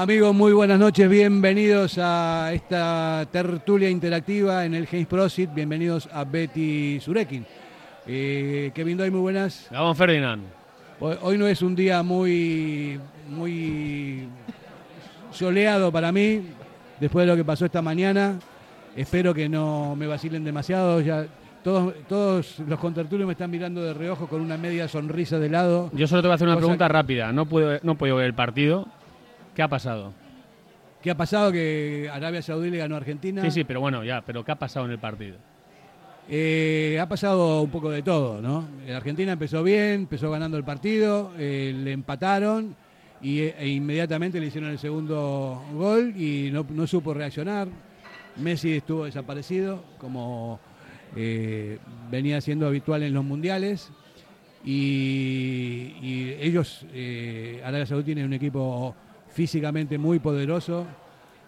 [0.00, 6.22] Amigos, muy buenas noches, bienvenidos a esta tertulia interactiva en el James Prosit, bienvenidos a
[6.22, 7.44] Betty Surekin.
[8.06, 9.66] Eh, Kevin Doy, muy buenas.
[9.72, 10.44] Gabón Ferdinand.
[11.00, 14.28] Hoy, hoy no es un día muy, muy
[15.32, 16.42] soleado para mí,
[17.00, 18.38] después de lo que pasó esta mañana.
[18.94, 21.00] Espero que no me vacilen demasiado.
[21.00, 21.26] Ya
[21.64, 25.90] todos, todos los contertulios me están mirando de reojo con una media sonrisa de lado.
[25.92, 27.32] Yo solo te voy a hacer una pregunta que- rápida.
[27.32, 28.86] No puedo, no puedo ver el partido.
[29.58, 30.12] ¿Qué ha pasado?
[31.02, 31.50] ¿Qué ha pasado?
[31.50, 33.42] Que Arabia Saudí le ganó a Argentina.
[33.42, 34.22] Sí, sí, pero bueno, ya.
[34.24, 35.36] Pero ¿qué ha pasado en el partido?
[36.28, 38.68] Eh, ha pasado un poco de todo, ¿no?
[38.86, 42.76] La Argentina empezó bien, empezó ganando el partido, eh, le empataron
[43.20, 47.66] y, e inmediatamente le hicieron el segundo gol y no, no supo reaccionar.
[48.36, 50.60] Messi estuvo desaparecido, como
[51.16, 51.80] eh,
[52.12, 53.90] venía siendo habitual en los mundiales.
[54.64, 58.94] Y, y ellos, eh, Arabia Saudí tiene un equipo
[59.38, 60.84] físicamente muy poderoso,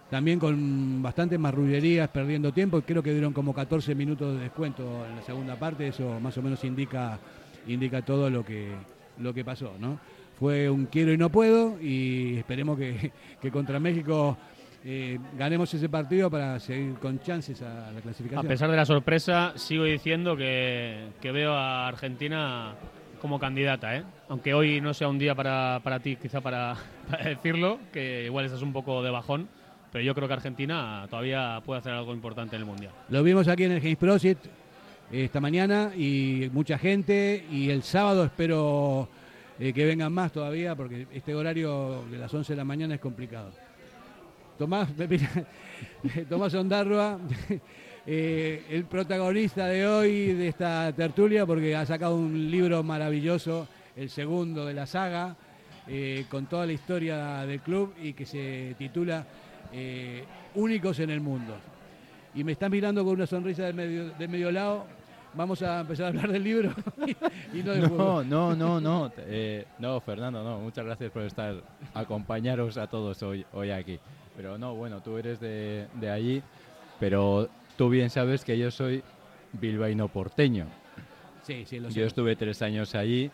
[0.08, 2.80] también con bastantes marrullerías, perdiendo tiempo.
[2.82, 5.88] Creo que dieron como 14 minutos de descuento en la segunda parte.
[5.88, 7.18] Eso más o menos indica,
[7.66, 8.70] indica todo lo que,
[9.18, 9.74] lo que pasó.
[9.80, 9.98] ¿no?
[10.38, 13.10] Fue un quiero y no puedo y esperemos que,
[13.42, 14.38] que contra México
[14.84, 18.46] eh, ganemos ese partido para seguir con chances a la A clasificación.
[18.46, 22.72] pesar de la sorpresa, sigo diciendo que, que veo a Argentina
[23.20, 24.04] como candidata, ¿eh?
[24.28, 26.76] Aunque hoy no sea un día para, para ti, quizá para,
[27.10, 29.48] para decirlo, que igual estás un poco de bajón,
[29.92, 32.92] pero yo creo que Argentina todavía puede hacer algo importante en el Mundial.
[33.08, 34.38] Lo vimos aquí en el Games Prosit
[35.12, 37.44] esta mañana y mucha gente.
[37.50, 39.08] Y el sábado espero
[39.58, 43.00] eh, que vengan más todavía porque este horario de las 11 de la mañana es
[43.00, 43.50] complicado.
[44.58, 44.90] Tomás,
[46.28, 47.18] Tomás Ondarroa,
[48.06, 54.10] eh, el protagonista de hoy de esta tertulia porque ha sacado un libro maravilloso, el
[54.10, 55.34] segundo de la saga,
[55.88, 59.24] eh, con toda la historia del club y que se titula
[59.72, 60.24] eh,
[60.54, 61.54] Únicos en el Mundo
[62.34, 64.84] y me está mirando con una sonrisa de medio, de medio lado.
[65.32, 66.72] Vamos a empezar a hablar del libro
[67.06, 68.24] y, y no del No, juego.
[68.24, 69.12] no, no, no.
[69.18, 70.58] eh, no, Fernando, no.
[70.58, 71.54] Muchas gracias por estar,
[71.94, 73.98] acompañaros a todos hoy, hoy aquí.
[74.36, 76.42] Pero no, bueno, tú eres de, de allí,
[76.98, 79.02] pero tú bien sabes que yo soy
[79.52, 80.66] bilbaíno porteño.
[81.44, 82.00] Sí, sí, lo sé.
[82.00, 83.30] Yo estuve tres años allí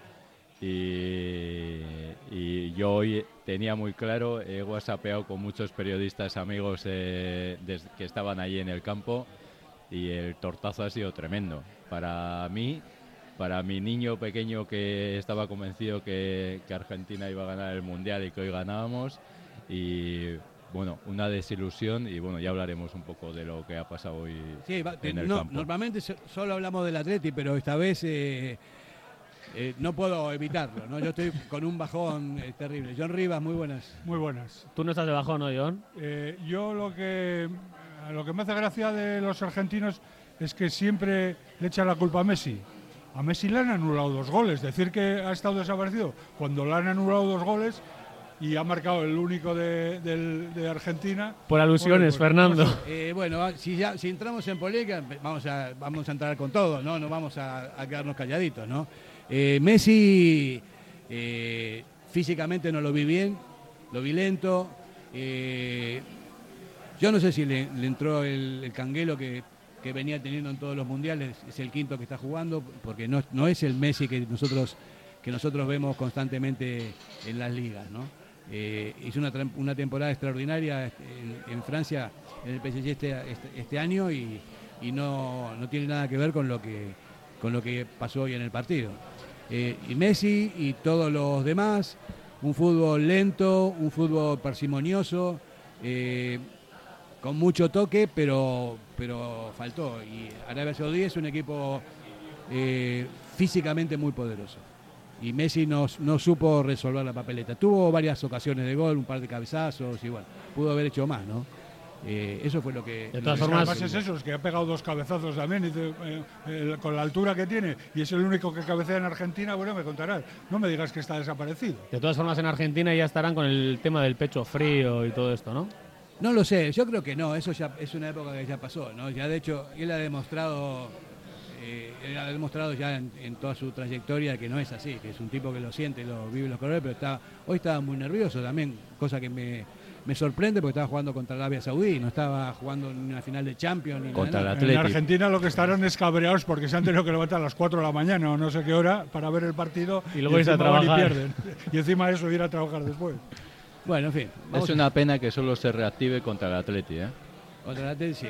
[0.61, 1.81] y,
[2.31, 8.05] y yo hoy tenía muy claro, he whatsappeado con muchos periodistas amigos eh, des- que
[8.05, 9.27] estaban allí en el campo
[9.91, 11.63] y el tortazo ha sido tremendo.
[11.89, 12.81] Para mí,
[13.37, 18.25] para mi niño pequeño que estaba convencido que, que Argentina iba a ganar el Mundial
[18.25, 19.21] y que hoy ganábamos
[19.69, 20.37] y
[20.73, 24.57] bueno, una desilusión y bueno, ya hablaremos un poco de lo que ha pasado hoy
[24.67, 25.53] Sí, en el no, campo.
[25.55, 28.59] normalmente so- solo hablamos del Atleti, pero esta vez eh,
[29.55, 30.87] eh, no puedo evitarlo.
[30.87, 30.99] ¿no?
[30.99, 32.95] Yo estoy con un bajón eh, terrible.
[32.97, 33.97] John Rivas, muy buenas.
[34.05, 34.67] Muy buenas.
[34.75, 35.83] Tú no estás de bajón, ¿no, John?
[36.01, 37.49] Eh, yo lo que,
[38.11, 40.01] lo que me hace gracia de los argentinos
[40.39, 42.61] es que siempre le echan la culpa a Messi.
[43.15, 44.61] A Messi le han anulado dos goles.
[44.61, 47.83] Decir que ha estado desaparecido cuando le han anulado dos goles
[48.41, 51.35] y ha marcado el único de, Argentina.
[51.49, 52.65] Por alusiones, pues, Fernando.
[52.65, 56.51] no Eh, bueno, si, ya, si entramos en polémica, vamos a, vamos a entrar con
[56.51, 56.99] todo, ¿no?
[56.99, 58.87] No vamos a, a quedarnos calladitos, ¿no?
[59.29, 60.61] Eh, Messi
[61.11, 63.37] eh, físicamente no lo vi bien,
[63.93, 64.69] lo vi lento.
[65.13, 66.03] eh,
[67.01, 69.43] yo no sé si le, entró el, el canguelo que,
[69.83, 73.23] que venía teniendo en todos los mundiales, es el quinto que está jugando, porque no,
[73.33, 74.77] no es el Messi que nosotros,
[75.23, 76.93] que nosotros vemos constantemente
[77.27, 77.87] en las ligas,
[79.05, 82.11] hizo una, una temporada extraordinaria en, en Francia,
[82.47, 84.41] en el PSG este, este, este año y,
[84.81, 86.93] y no, no tiene nada que ver con lo que,
[87.41, 88.91] con lo que pasó hoy en el partido.
[89.51, 91.97] Eh, y Messi y todos los demás,
[92.43, 95.41] un fútbol lento, un fútbol parsimonioso,
[95.83, 96.39] eh,
[97.21, 100.03] con mucho toque, pero, pero faltó.
[100.03, 101.81] Y Arabia Saudí es un equipo
[102.51, 103.07] eh,
[103.37, 104.59] físicamente muy poderoso.
[105.23, 107.55] Y Messi no, no supo resolver la papeleta.
[107.55, 111.25] Tuvo varias ocasiones de gol, un par de cabezazos y bueno, pudo haber hecho más,
[111.27, 111.47] ¿no?
[112.09, 113.11] Eh, eso fue lo que...
[113.13, 115.65] De todas formas- es eso, es que ha pegado dos cabezazos también.
[115.65, 119.05] y eh, eh, con la altura que tiene y es el único que cabecea en
[119.05, 120.23] Argentina, bueno, me contarás.
[120.51, 121.75] No me digas que está desaparecido.
[121.91, 125.33] De todas formas, en Argentina ya estarán con el tema del pecho frío y todo
[125.33, 125.69] esto, ¿no?
[126.21, 128.93] No lo sé, yo creo que no, eso ya es una época que ya pasó,
[128.93, 129.11] ¿no?
[129.11, 130.89] Ya de hecho, él ha demostrado,
[131.61, 135.11] eh, él ha demostrado ya en, en toda su trayectoria que no es así, que
[135.11, 137.99] es un tipo que lo siente, lo vive los colores, pero está, hoy estaba muy
[137.99, 139.67] nervioso también, cosa que me,
[140.07, 143.57] me sorprende porque estaba jugando contra Arabia Saudí, no estaba jugando en una final de
[143.57, 144.53] Champions ni Contra nada.
[144.61, 144.77] el En.
[144.79, 147.81] Argentina lo que estarán es cabreados porque se han tenido que levantar a las 4
[147.81, 150.53] de la mañana o no sé qué hora para ver el partido Y luego irse
[150.53, 151.13] a encima van y trabajar.
[151.13, 151.35] pierden.
[151.73, 153.17] Y encima eso ir a trabajar después.
[153.85, 154.29] Bueno, en fin.
[154.55, 157.09] Es una pena que solo se reactive contra el Atleti, ¿eh?
[157.65, 158.29] Contra el Atleti, sí.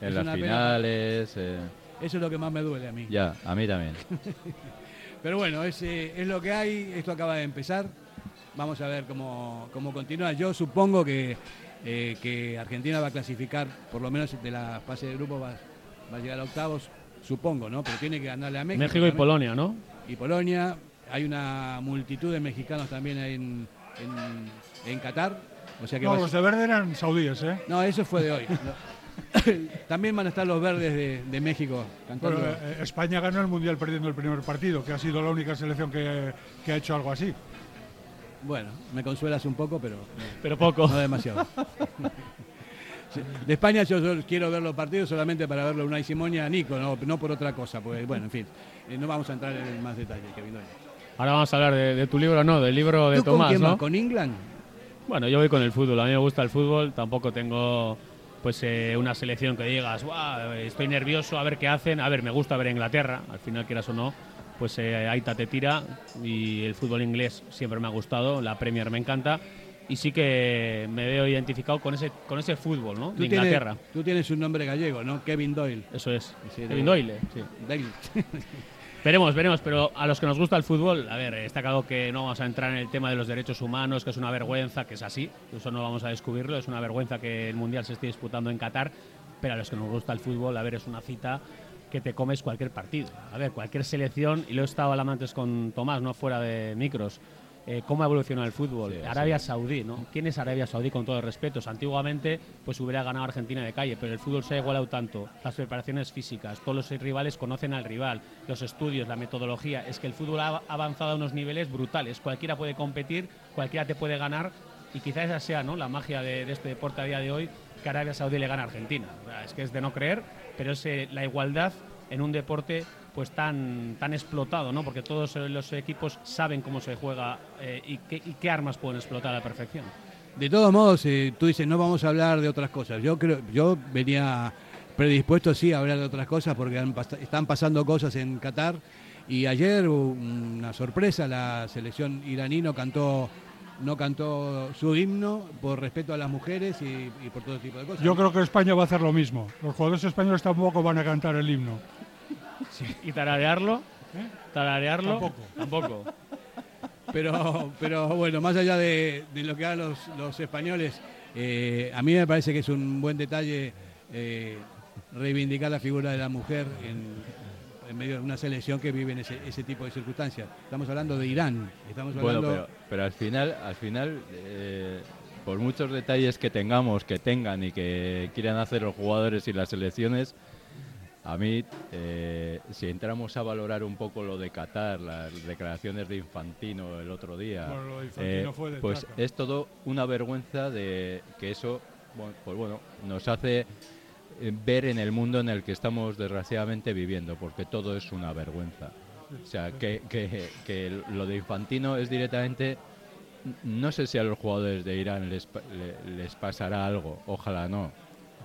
[0.00, 1.34] En las finales.
[1.36, 1.56] Eh.
[2.00, 3.06] Eso es lo que más me duele a mí.
[3.10, 3.94] Ya, a mí también.
[5.22, 7.86] Pero bueno, es, es lo que hay, esto acaba de empezar.
[8.58, 10.32] Vamos a ver cómo, cómo continúa.
[10.32, 11.36] Yo supongo que,
[11.84, 15.52] eh, que Argentina va a clasificar, por lo menos de la fase de grupo va,
[16.12, 16.90] va a llegar a octavos,
[17.22, 17.84] supongo, ¿no?
[17.84, 18.82] Pero tiene que ganarle a México.
[18.82, 19.76] México y Polonia, ¿no?
[20.08, 20.76] Y Polonia.
[21.08, 23.68] Hay una multitud de mexicanos también en,
[24.00, 25.38] en, en Qatar.
[25.80, 27.60] O sea que no, los de verde eran saudíes, ¿eh?
[27.68, 28.46] No, eso fue de hoy.
[29.88, 32.40] También van a estar los verdes de, México cantando.
[32.40, 35.90] Eh, España ganó el Mundial perdiendo el primer partido, que ha sido la única selección
[35.90, 36.32] que,
[36.66, 37.32] ha hecho algo así.
[38.42, 39.96] Bueno, me consuelas un poco, pero,
[40.42, 40.86] pero poco.
[40.86, 41.46] No demasiado.
[43.46, 47.18] De España yo, quiero ver los partidos solamente para verlo una Simón a Nico, no,
[47.18, 48.46] por otra cosa, pues bueno, en fin,
[48.88, 50.56] eh, no vamos a entrar en más detalle, Kevin
[51.16, 53.78] Ahora vamos a hablar de, tu libro, no, del libro de Tomás, con ¿no?
[53.78, 54.34] ¿Con England?
[55.08, 57.96] Bueno, yo voy con el fútbol, a mí me gusta el fútbol, tampoco tengo
[58.42, 60.04] pues eh, una selección que digas,
[60.58, 63.88] estoy nervioso a ver qué hacen, a ver, me gusta ver Inglaterra, al final quieras
[63.88, 64.12] o no,
[64.58, 65.82] pues eh, Aita te tira
[66.22, 69.40] y el fútbol inglés siempre me ha gustado, la Premier me encanta
[69.88, 73.12] y sí que me veo identificado con ese con ese fútbol, ¿no?
[73.12, 73.76] De Inglaterra.
[73.92, 75.24] tú tienes un nombre gallego, ¿no?
[75.24, 75.84] Kevin Doyle.
[75.92, 76.34] Eso es.
[76.54, 77.42] Kevin Doyle, sí.
[79.04, 82.10] Veremos, veremos, pero a los que nos gusta el fútbol, a ver, está claro que
[82.10, 84.86] no vamos a entrar en el tema de los derechos humanos, que es una vergüenza,
[84.86, 87.92] que es así, eso no vamos a descubrirlo, es una vergüenza que el Mundial se
[87.92, 88.90] esté disputando en Qatar,
[89.40, 91.40] pero a los que nos gusta el fútbol, a ver, es una cita
[91.90, 93.08] que te comes cualquier partido.
[93.32, 96.74] A ver, cualquier selección, y lo he estado hablando antes con Tomás, no fuera de
[96.76, 97.20] micros,
[97.70, 98.94] eh, cómo ha evolucionado el fútbol.
[99.06, 100.06] Arabia Saudí, ¿no?
[100.10, 101.60] ¿Quién es Arabia Saudí con todo el respeto?
[101.66, 105.28] Antiguamente pues hubiera ganado Argentina de calle, pero el fútbol se ha igualado tanto.
[105.44, 109.86] Las preparaciones físicas, todos los rivales conocen al rival, los estudios, la metodología.
[109.86, 112.20] Es que el fútbol ha avanzado a unos niveles brutales.
[112.20, 114.50] Cualquiera puede competir, cualquiera te puede ganar
[114.94, 115.76] y quizás esa sea ¿no?
[115.76, 117.50] la magia de, este deporte a día de hoy,
[117.82, 119.06] que Arabia Saudí le gana a Argentina.
[119.44, 120.22] es que es de no creer,
[120.56, 121.72] pero es eh, la igualdad
[122.10, 122.84] en un deporte
[123.14, 124.84] pues tan, tan explotado, ¿no?
[124.84, 129.38] Porque todos los equipos saben cómo se juega eh, y, qué, armas pueden explotar a
[129.38, 129.84] la perfección.
[130.36, 133.02] De todos modos, eh, tú dices, no vamos a hablar de otras cosas.
[133.02, 133.18] Yo
[133.52, 134.52] yo venía
[134.96, 136.84] predispuesto sí a hablar de otras cosas porque
[137.20, 138.76] están pasando cosas en Qatar
[139.28, 143.28] y ayer una sorpresa, la selección iraní no cantó
[143.80, 148.04] no cantó su himno por respeto a las mujeres y, por todo tipo de cosas.
[148.04, 149.46] Yo creo que España va a hacer lo mismo.
[149.62, 151.78] Los jugadores españoles tampoco van a cantar el himno.
[153.04, 153.76] ¿Y tararearlo?
[154.14, 154.26] ¿Eh?
[154.52, 155.18] ¿Tararearlo?
[155.18, 155.42] Tampoco.
[155.56, 156.04] Tampoco.
[157.12, 161.00] Pero, pero bueno, más allá de, lo que hagan los, españoles,
[161.34, 163.72] eh, a mí me parece que es un buen detalle
[164.12, 164.58] eh,
[165.12, 167.47] reivindicar la figura de la mujer en,
[167.94, 170.48] medio de una selección que vive en ese, tipo de circunstancias.
[170.64, 171.70] Estamos hablando de Irán.
[171.88, 172.48] Estamos hablando...
[172.48, 174.22] Bueno, pero, al final, al final
[175.48, 179.70] por muchos detalles que tengamos, que tengan y que quieran hacer los jugadores y las
[179.70, 180.34] selecciones,
[181.24, 186.16] a mí, eh, si entramos a valorar un poco lo de Qatar, las declaraciones de
[186.16, 187.66] Infantino el otro día,
[188.18, 188.46] eh,
[188.82, 191.80] pues es todo una vergüenza de que eso,
[192.44, 193.66] pues bueno, nos hace eh,
[194.64, 198.92] ver en el mundo en el que estamos desgraciadamente viviendo, porque todo es una vergüenza.
[199.42, 202.78] O sea, que, que, lo de Infantino es directamente,
[203.62, 205.48] no sé si a los jugadores de Irán les,
[206.06, 207.92] les pasará algo, ojalá no,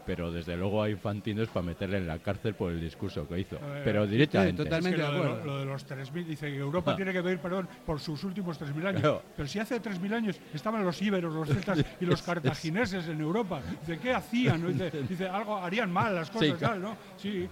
[0.06, 3.58] pero desde luego hay infantinos para meterle en la cárcel por el discurso que hizo.
[3.84, 4.64] pero directamente.
[4.64, 5.46] totalmente de acuerdo.
[5.46, 6.96] Lo, de los 3.000, dice que Europa ah.
[6.96, 9.22] tiene que pedir perdón por sus últimos 3.000 años.
[9.36, 13.62] Pero si hace 3.000 años estaban los íberos, los celtas y los cartagineses en Europa.
[13.82, 14.78] Dice, ¿qué hacían?
[15.08, 16.98] Dice, algo harían mal las cosas, sí, ¿no?
[17.18, 17.50] Sí,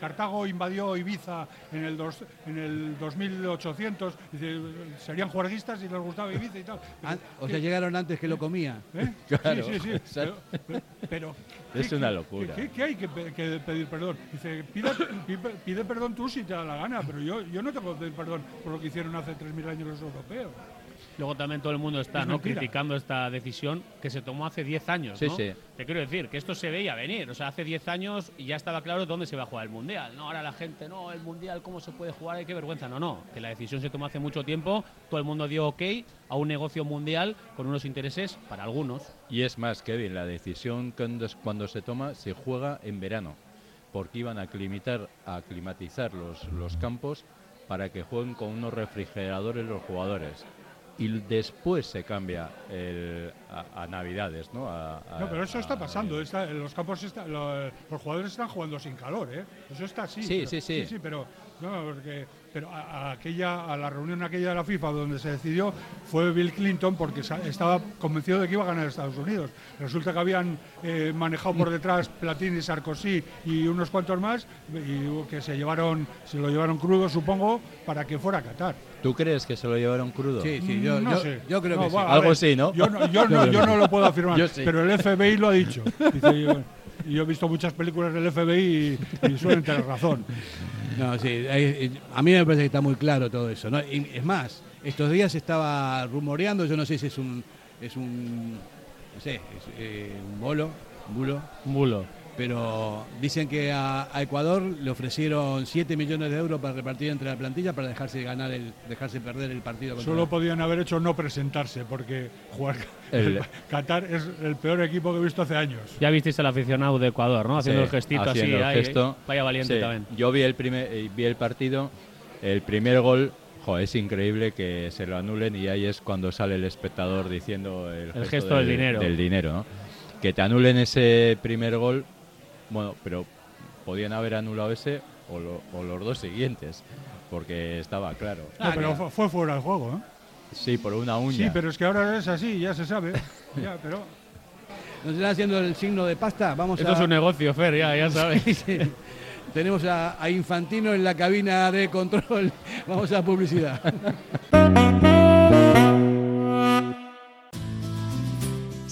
[0.00, 4.14] Cartago, invadió Ibiza en el, dos, en el 2800.
[4.32, 4.60] Dice,
[4.98, 6.80] serían juerguistas y les gustaba Ibiza y tal.
[7.02, 8.80] Ah, o sea, llegaron antes que lo comía.
[8.94, 9.12] ¿Eh?
[9.28, 10.20] Claro, sí, sí, sí.
[11.08, 11.35] pero
[11.74, 12.54] es una locura.
[12.54, 14.16] ¿qué, hay que, pedir perdón?
[14.32, 18.00] Dice, pide, perdón tú si te da la gana, pero yo, yo no tengo que
[18.00, 20.50] pedir perdón por lo que hicieron hace 3.000 años los europeos.
[21.18, 22.40] Luego también todo el mundo está ¿no?
[22.40, 25.18] criticando esta decisión que se tomó hace 10 años.
[25.18, 25.52] Sí, sí.
[25.76, 27.28] Te quiero decir que esto se veía venir.
[27.30, 29.70] O sea, hace 10 años y ya estaba claro dónde se va a jugar el
[29.70, 30.16] Mundial.
[30.16, 32.44] No, ahora la gente, no, el Mundial, ¿cómo se puede jugar?
[32.44, 32.88] Qué vergüenza.
[32.88, 33.22] No, no.
[33.34, 34.84] Que la decisión se tomó hace mucho tiempo.
[35.10, 35.82] Todo el mundo dio ok
[36.28, 39.14] a un negocio mundial con unos intereses para algunos.
[39.30, 43.34] Y es más, Kevin, la decisión cuando, cuando se toma se juega en verano.
[43.92, 47.24] Porque iban a, climatar, a climatizar los, los campos
[47.68, 50.44] para que jueguen con unos refrigeradores los jugadores
[50.98, 52.48] y después se cambia
[53.74, 54.64] a, Navidades, ¿no?
[55.20, 56.18] no, pero eso está pasando.
[56.18, 59.44] los campos, los jugadores están jugando sin calor, ¿eh?
[59.70, 60.22] Eso está así.
[60.22, 60.86] Sí, sí, sí.
[60.86, 61.26] sí, pero,
[61.60, 65.30] No, porque, pero a, a aquella, a la reunión aquella de la FIFA donde se
[65.30, 65.72] decidió
[66.10, 69.50] fue Bill Clinton porque sa- estaba convencido de que iba a ganar Estados Unidos.
[69.80, 75.40] Resulta que habían eh, manejado por detrás Platini, Sarkozy y unos cuantos más y que
[75.40, 78.74] se llevaron, se lo llevaron crudo, supongo, para que fuera a Qatar.
[79.02, 80.42] ¿Tú crees que se lo llevaron crudo?
[80.42, 81.40] Sí, sí, yo, no yo, sé.
[81.48, 81.96] yo creo No, que sí.
[81.96, 82.72] Algo ver, sí, ¿no?
[82.74, 84.62] Yo no, yo no, yo no lo puedo afirmar, Yo sí.
[84.64, 85.82] pero el FBI lo ha dicho.
[86.12, 86.60] Dice, yo,
[87.06, 90.24] y yo he visto muchas películas del FBI y, y suelen tener razón.
[90.98, 93.70] No, sí, eh, a mí me parece que está muy claro todo eso.
[93.70, 93.80] ¿no?
[93.80, 97.44] Y es más, estos días estaba rumoreando, yo no sé si es un,
[97.80, 99.40] es un, no sé, es,
[99.78, 100.70] eh, un bolo,
[101.08, 102.04] un bulo, Un bulo.
[102.36, 107.28] Pero dicen que a, a Ecuador le ofrecieron 7 millones de euros para repartir entre
[107.28, 110.00] la plantilla para dejarse ganar el, dejarse perder el partido.
[110.00, 112.76] Solo podían haber hecho no presentarse, porque jugar
[113.12, 113.40] El-
[113.70, 115.80] Qatar es el peor equipo que he visto hace años.
[116.00, 117.58] Ya visteis al aficionado de Ecuador, ¿no?
[117.58, 118.62] Haciendo Sí, el gestito haciendo así.
[118.62, 119.16] el ahí, gesto.
[119.26, 120.06] Vaya valiente Sí, también.
[120.16, 121.90] Yo vi el, primer, eh, vi el partido,
[122.42, 123.32] el primer gol,
[123.64, 127.92] joder, es increíble que se lo anulen y ahí es cuando sale el espectador diciendo
[127.92, 129.00] el, El gesto del dinero.
[129.00, 129.66] Del dinero, ¿no?
[130.22, 132.04] Que te anulen ese primer gol,
[132.70, 133.24] bueno, pero
[133.84, 136.82] podían haber anulado ese o, lo- o los dos siguientes,
[137.30, 138.42] porque estaba claro.
[138.60, 140.00] No, pero fue- fue fuera de juego, ¿eh?
[140.52, 141.36] Sí, por una uña.
[141.36, 143.12] Sí, pero es que ahora es así, ya se sabe.
[143.62, 144.00] Ya, pero
[145.04, 146.54] Nos están haciendo el signo de pasta.
[146.54, 146.94] Vamos Esto a.
[146.94, 148.42] es un negocio, Fer, ya, ya sabes.
[148.42, 148.78] Sí.
[149.54, 152.52] Tenemos a, a Infantino en la cabina de control.
[152.86, 153.80] Vamos a publicidad.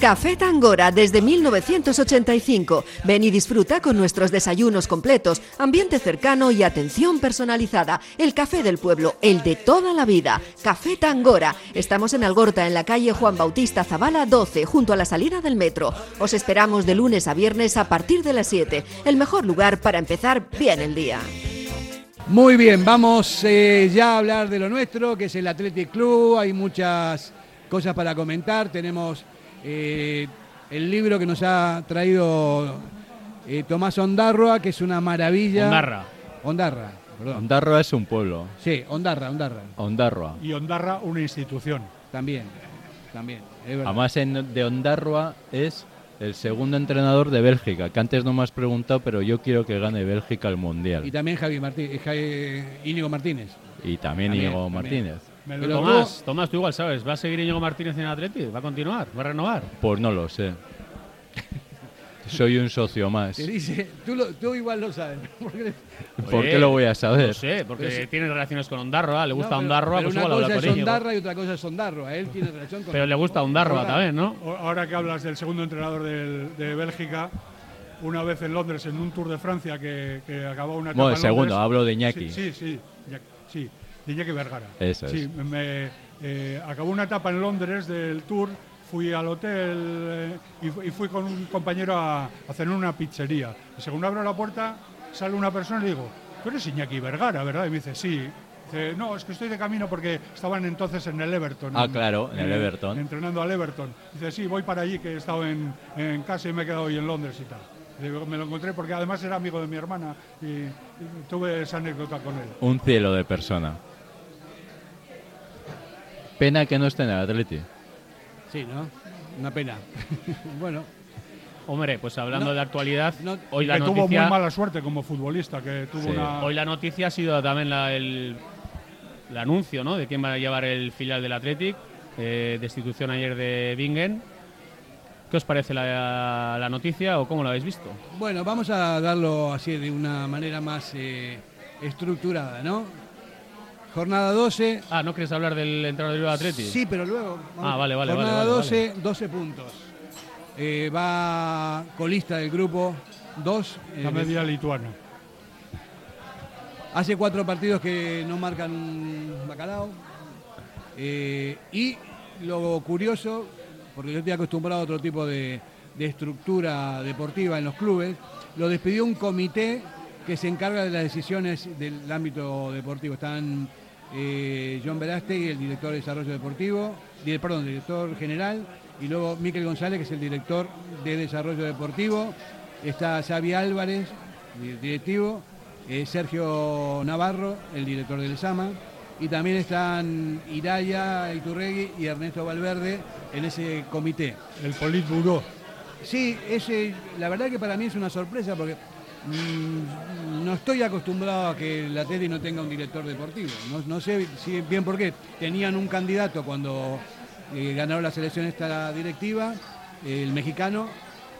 [0.00, 2.84] Café Tangora desde 1985.
[3.04, 8.00] Ven y disfruta con nuestros desayunos completos, ambiente cercano y atención personalizada.
[8.16, 10.40] El café del pueblo, el de toda la vida.
[10.62, 11.54] Café Tangora.
[11.74, 15.56] Estamos en Algorta, en la calle Juan Bautista Zavala 12, junto a la salida del
[15.56, 15.92] metro.
[16.18, 18.82] Os esperamos de lunes a viernes a partir de las 7.
[19.04, 21.20] El mejor lugar para empezar bien el día.
[22.28, 26.38] Muy bien, vamos eh, ya a hablar de lo nuestro, que es el Athletic Club.
[26.38, 27.34] Hay muchas
[27.68, 28.72] cosas para comentar.
[28.72, 29.26] Tenemos
[29.64, 30.26] eh,
[30.70, 32.76] el libro que nos ha traído
[33.46, 35.66] eh, Tomás Ondarroa, que es una maravilla.
[35.66, 36.04] Ondarra.
[36.42, 37.36] Ondarra, perdón.
[37.38, 38.46] Ondarroa es un pueblo.
[38.58, 39.62] Sí, Ondarra, Ondarra.
[39.76, 40.36] Ondarroa.
[40.42, 41.82] y Ondarra una institución.
[42.12, 42.44] También,
[43.12, 43.40] también.
[43.66, 43.78] es.
[43.84, 45.86] Además, en, de Ondarroa es
[46.20, 49.78] el segundo entrenador de Bélgica, que antes no me has preguntado, pero yo quiero que
[49.78, 51.06] gane Bélgica el Mundial.
[51.06, 52.02] Y también Javi Martínez,
[52.84, 53.48] Íñigo Martínez.
[53.82, 55.14] Y también También, Íñigo también.
[55.46, 58.44] Me lo- Pero Tomás, Tomás, tú igual sabes, ¿va a seguir Íñigo Martínez en Atleti?
[58.46, 59.08] ¿Va a continuar?
[59.16, 59.62] ¿Va a renovar?
[59.80, 60.52] Pues no lo sé.
[62.28, 63.36] Soy un socio más.
[63.36, 65.18] Te dice, tú, lo- tú igual lo sabes.
[65.40, 65.72] porque-
[66.30, 67.28] ¿Por Oye, qué lo voy a saber?
[67.28, 68.06] No sé, porque Pero sí.
[68.06, 70.60] tiene relaciones con Ondarroa, le gusta No, pero- Ondarroa, pero pues una igual habla cosa
[70.68, 70.78] con es.
[70.78, 72.14] Ondarra y otra cosa es Ondarroa.
[72.14, 72.92] Él tiene relación con.
[72.92, 74.36] Pero le gusta Ondarroa Ahora, también, ¿no?
[74.58, 77.30] Ahora que hablas del segundo entrenador del- de Bélgica,
[78.02, 81.16] una vez en Londres, en un Tour de Francia que, que acababa una etapa Bueno,
[81.16, 82.28] en segundo, Londres- hablo de Iñaki.
[82.30, 82.78] Sí, sí, sí,
[83.48, 83.70] sí,
[84.06, 84.66] de Iñaki Vergara.
[84.78, 85.44] Eso Sí, es.
[85.44, 85.88] me,
[86.22, 88.48] eh, acabó una etapa en Londres del Tour
[88.90, 92.92] fui al hotel eh, y, y fui con un compañero a, a cenar en una
[92.96, 93.54] pizzería.
[93.78, 94.76] Y según abro la puerta,
[95.12, 96.08] sale una persona y le digo,
[96.42, 97.66] tú eres Iñaki Vergara, ¿verdad?
[97.66, 98.28] Y me dice, sí.
[98.66, 101.72] Dice, no, es que estoy de camino porque estaban entonces en el Everton.
[101.76, 102.98] Ah, claro, en el eh, Everton.
[102.98, 103.92] Entrenando al Everton.
[104.12, 106.84] Dice, sí, voy para allí, que he estado en, en casa y me he quedado
[106.84, 107.60] hoy en Londres y tal.
[108.00, 110.70] Me lo encontré porque además era amigo de mi hermana y, y
[111.28, 112.48] tuve esa anécdota con él.
[112.60, 113.74] Un cielo de persona.
[116.40, 117.60] Pena que no esté en el Atleti.
[118.50, 118.88] Sí, ¿no?
[119.38, 119.74] Una pena.
[120.60, 120.82] bueno,
[121.66, 124.80] Hombre, pues hablando No, de actualidad, no, hoy la que tuvo noticia, muy mala suerte
[124.82, 126.08] como futbolista, que tuvo Sí.
[126.08, 126.42] una...
[126.42, 128.36] hoy la noticia ha sido también la- el,
[129.30, 129.96] el anuncio, ¿no?
[129.96, 131.76] De quién va a llevar el filial del Athletic,
[132.18, 134.20] eh, destitución ayer de Bingen.
[135.30, 137.88] ¿Qué os parece la, la noticia o cómo la habéis visto?
[138.18, 141.38] Bueno, vamos a darlo así de una manera más eh,
[141.82, 142.84] estructurada, ¿no?
[143.94, 144.82] Jornada 12.
[144.90, 146.66] Ah, ¿no quieres hablar del entrenador del Athletic?
[146.66, 147.38] Sí, pero luego.
[147.58, 149.72] Ah, vale, vale, Jornada vale, vale, 12, 12 puntos.
[150.56, 152.94] Eh, va colista del grupo
[153.42, 153.76] 2.
[154.02, 154.90] La media lituana.
[156.94, 159.90] Hace cuatro partidos que no marcan un bacalao.
[160.96, 161.96] Eh, y
[162.42, 163.46] lo curioso,
[163.94, 165.60] porque yo estoy acostumbrado a otro tipo de,
[165.96, 168.16] de estructura deportiva en los clubes,
[168.56, 169.82] lo despidió un comité
[170.26, 173.14] que se encarga de las decisiones del ámbito deportivo.
[173.14, 173.68] Están
[174.14, 176.94] eh, John Verástegui, el director de desarrollo deportivo,
[177.40, 178.66] perdón, director general,
[179.00, 180.68] y luego Miquel González, que es el director
[181.04, 182.34] de desarrollo deportivo.
[182.84, 184.06] Está Xavi Álvarez,
[184.60, 185.42] di- directivo,
[185.88, 188.68] eh, Sergio Navarro, el director del SAMA,
[189.20, 192.98] y también están Iraya Iturregui y Ernesto Valverde
[193.34, 194.34] en ese comité.
[194.64, 195.42] El Politburó.
[196.02, 198.76] Sí, ese, la verdad que para mí es una sorpresa porque
[199.26, 203.50] mm, no estoy acostumbrado a que el Atleti no tenga un director deportivo.
[203.70, 205.12] No, no sé si bien por qué.
[205.38, 206.98] Tenían un candidato cuando
[207.54, 209.54] eh, ganaron la selección esta directiva,
[210.06, 210.88] el mexicano,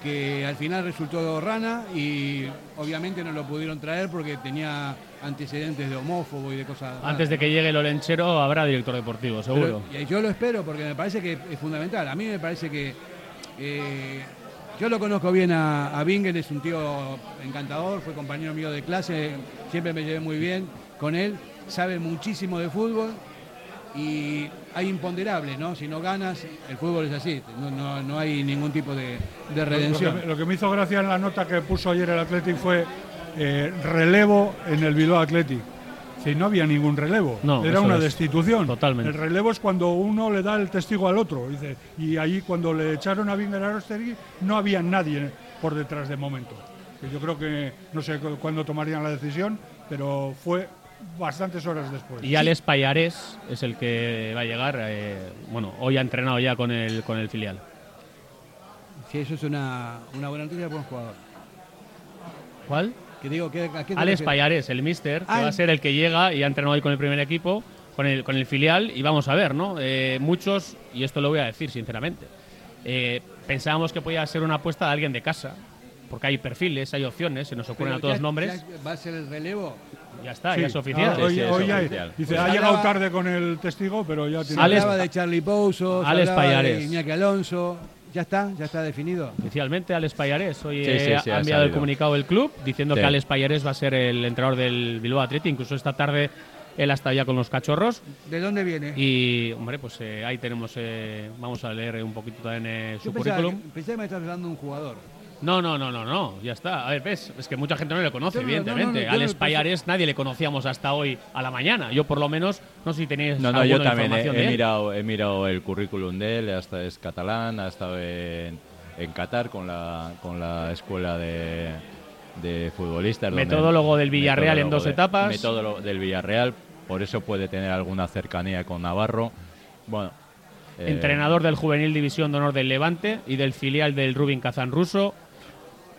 [0.03, 2.47] que al final resultó rana y
[2.79, 6.95] obviamente no lo pudieron traer porque tenía antecedentes de homófobo y de cosas.
[7.05, 9.83] Antes de que llegue el Olenchero habrá director deportivo, seguro.
[9.91, 12.09] Pero- y yo lo espero porque me parece que es fundamental.
[12.09, 12.95] A mí me parece que
[13.59, 14.23] eh,
[14.81, 18.83] yo lo conozco bien a, a Bingen, es un tío encantador, fue compañero mío de
[18.83, 19.33] clase,
[19.71, 20.67] siempre me llevé muy bien
[20.99, 21.37] con él,
[21.69, 23.11] sabe muchísimo de fútbol
[23.95, 25.75] y hay imponderables, ¿no?
[25.75, 29.19] Si no ganas, el fútbol es así, no, no- no hay ningún tipo de,
[29.55, 30.15] de redención.
[30.15, 32.57] Lo que, lo que me hizo gracia en la nota que puso ayer el Athletic
[32.57, 32.85] fue
[33.37, 35.61] eh, relevo en el Bilbao Athletic.
[36.25, 38.03] Si no había ningún relevo, No, era una es.
[38.03, 38.67] destitución.
[38.67, 39.11] Totalmente.
[39.11, 41.49] El relevo es cuando uno le da el testigo al otro.
[41.49, 45.31] Dice, y ahí cuando le echaron a Binger Arostegui no había nadie
[45.63, 46.55] por detrás de momento.
[47.11, 50.69] Yo creo que no sé cu- cuándo tomarían la decisión, pero fue
[51.19, 52.23] bastantes horas después.
[52.23, 54.77] Y Alex Payares es el que va a llegar.
[54.79, 55.17] eh,
[55.51, 57.59] bueno, hoy ha entrenado ya con el, con el filial.
[59.11, 61.15] Si eso es una, una buena noticia para un jugador.
[62.69, 62.93] ¿Cuál?
[63.21, 64.23] Que digo, ¿qué- a qué te Alex refieres?
[64.23, 66.81] Payares, el mister, que Ah, va a ser el que llega y ha entrenado hoy
[66.81, 67.63] con el primer equipo,
[67.97, 69.77] con el, con el filial, y vamos a ver, ¿no?
[69.79, 72.27] Eh, muchos, y esto lo voy a decir sinceramente,
[72.85, 75.55] eh, pensábamos que podía ser una apuesta de alguien de casa,
[76.09, 78.93] porque hay perfiles, hay opciones, se nos ocurren Pero a todos ya- nombres, ya ¿Va
[78.93, 79.77] a ser el relevo?
[80.25, 80.63] ya está, Sí.
[80.63, 81.15] ya es oficial.
[81.19, 82.13] Ah, hoy, sí, es hoy ya- oficial.
[82.17, 84.63] dice, Pues ha hablaba- llegado tarde con el testigo, pero ya Se tiene.
[84.63, 86.85] Alex- hablaba de Charlie Pouso, se Alex hablaba de Payares.
[86.87, 87.79] Iñaki Alonso.
[88.13, 89.33] Ya está, ya está definido.
[89.39, 90.65] Oficialmente, Alex Payares.
[90.65, 93.01] Hoy Sí, sí, sí, ha ha enviado el comunicado del club diciendo Sí.
[93.01, 95.53] que Alex Payares va a ser el entrenador del Bilbao Athletic.
[95.53, 96.31] Incluso esta tarde
[96.77, 98.03] él ha estado ya con los cachorros.
[98.31, 98.95] ¿De dónde viene?
[98.97, 100.73] Y, hombre, pues eh, ahí tenemos.
[100.77, 103.71] eh, vamos a leer un poquito también eh, su Yo pensaba currículum.
[103.73, 104.97] pensé que me estabas hablando de un jugador.
[105.43, 106.35] No, no, no, no, no.
[106.43, 106.87] Ya está.
[106.87, 109.07] A ver, ves, es que mucha gente no le conoce, no- evidentemente.
[109.07, 111.91] no, no, no- Payares nadie le conocíamos hasta hoy a la mañana.
[111.93, 113.39] Yo, por lo menos, no sé si tenéis.
[113.41, 114.51] No, no, alguna yo también he, información he de él.
[114.51, 118.59] mirado, he mirado el currículum de él, hasta es catalán, ha estado en,
[118.99, 121.71] en Qatar con la, con la escuela de,
[122.43, 123.31] de futbolistas.
[123.31, 125.29] donde- Metodólogo del Villarreal en dos de- etapas.
[125.29, 126.53] Metodólogo del Villarreal,
[126.87, 129.33] por eso puede tener alguna cercanía con Navarro.
[129.87, 130.11] Bueno,
[130.79, 134.71] eh, Entrenador del Juvenil División de Honor del Levante y del filial del Rubin Kazán
[134.71, 135.15] ruso.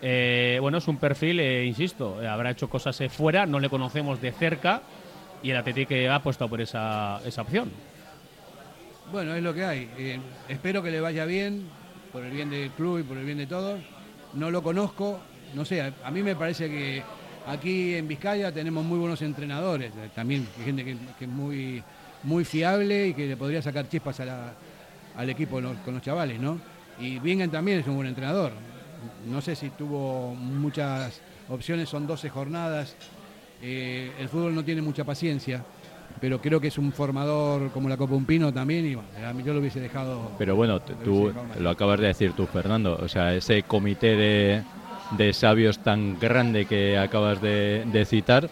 [0.04, 4.20] Eh, bueno, es un perfil, eh, insisto, eh, habrá hecho cosas fuera, no le conocemos
[4.20, 4.82] de cerca
[5.44, 7.70] y el Atlético ha apostado por esa, esa opción.
[9.12, 10.20] Bueno, es lo que hay.
[10.48, 11.68] Espero que le vaya bien,
[12.12, 13.80] por el bien del club y por el bien de todos.
[14.34, 15.20] No lo conozco,
[15.54, 17.02] no sé, a, mí me parece que
[17.46, 21.82] aquí en Vizcaya tenemos muy buenos entrenadores, también gente que, es muy,
[22.24, 26.58] muy fiable y que le podría sacar chispas al equipo con los chavales, ¿no?
[26.98, 28.52] Y Bingen también es un buen entrenador.
[29.26, 32.96] No sé si tuvo muchas opciones, son 12 jornadas.
[33.62, 35.62] Eh, el fútbol no tiene mucha paciencia
[36.20, 39.32] pero creo que es un formador como la Copa Un Pino también y bueno, a
[39.32, 40.30] mí yo lo hubiese dejado.
[40.38, 42.96] Pero bueno, tú lo acabas de decir tú, Fernando.
[43.02, 44.62] O sea, ese comité de,
[45.18, 48.48] de sabios tan grande que acabas de, de citar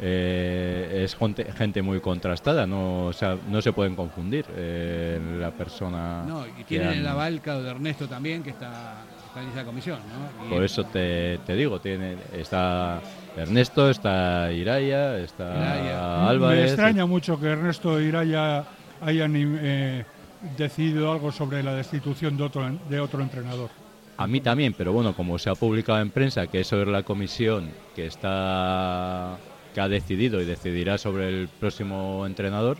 [0.00, 2.66] eh, es gente, gente muy contrastada.
[2.66, 6.24] No, o sea, no se pueden confundir eh, la persona.
[6.26, 9.04] No, y han- el aval de Ernesto también, que está,
[9.42, 9.98] esa comisión.
[10.42, 10.48] ¿no?
[10.48, 13.00] Por eso te, te digo, tiene, está
[13.36, 16.28] Ernesto, está Iraya, está Iraya.
[16.28, 16.60] Álvarez.
[16.60, 18.64] Me extraña mucho que Ernesto Iraya
[19.00, 20.04] hayan eh,
[20.56, 23.70] decidido algo sobre la destitución de otro, de otro entrenador.
[24.18, 27.02] A mí también, pero bueno, como se ha publicado en prensa que eso es la
[27.02, 29.36] comisión que está
[29.74, 32.78] que ha decidido y decidirá sobre el próximo entrenador,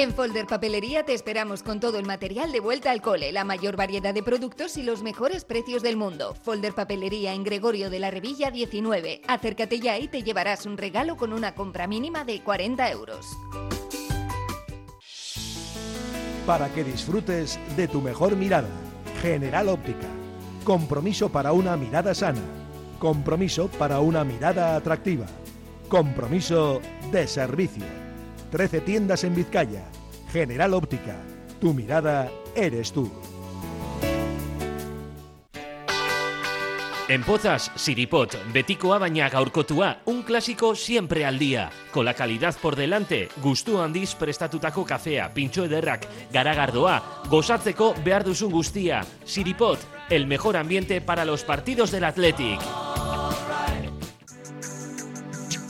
[0.00, 3.76] En Folder Papelería te esperamos con todo el material de vuelta al cole, la mayor
[3.76, 6.34] variedad de productos y los mejores precios del mundo.
[6.42, 9.20] Folder Papelería en Gregorio de la Revilla 19.
[9.28, 13.26] Acércate ya y te llevarás un regalo con una compra mínima de 40 euros.
[16.46, 18.70] Para que disfrutes de tu mejor mirada.
[19.20, 20.08] General Óptica.
[20.64, 22.40] Compromiso para una mirada sana.
[22.98, 25.26] Compromiso para una mirada atractiva.
[25.90, 26.80] Compromiso
[27.12, 28.09] de servicio.
[28.50, 29.84] 13 tiendas en Vizcaya.
[30.32, 31.16] General Óptica.
[31.60, 33.10] Tu mirada eres tú.
[37.10, 41.72] En Pozas, Siripot, Betikoa baina gaurkotua, un clásico siempre al día.
[41.90, 48.52] Con la calidad por delante, gustu handiz prestatutako kafea, pintxo ederrak, garagardoa, gozatzeko behar duzun
[48.52, 49.02] guztia.
[49.24, 52.60] Siripot, el mejor ambiente para los partidos del Athletic.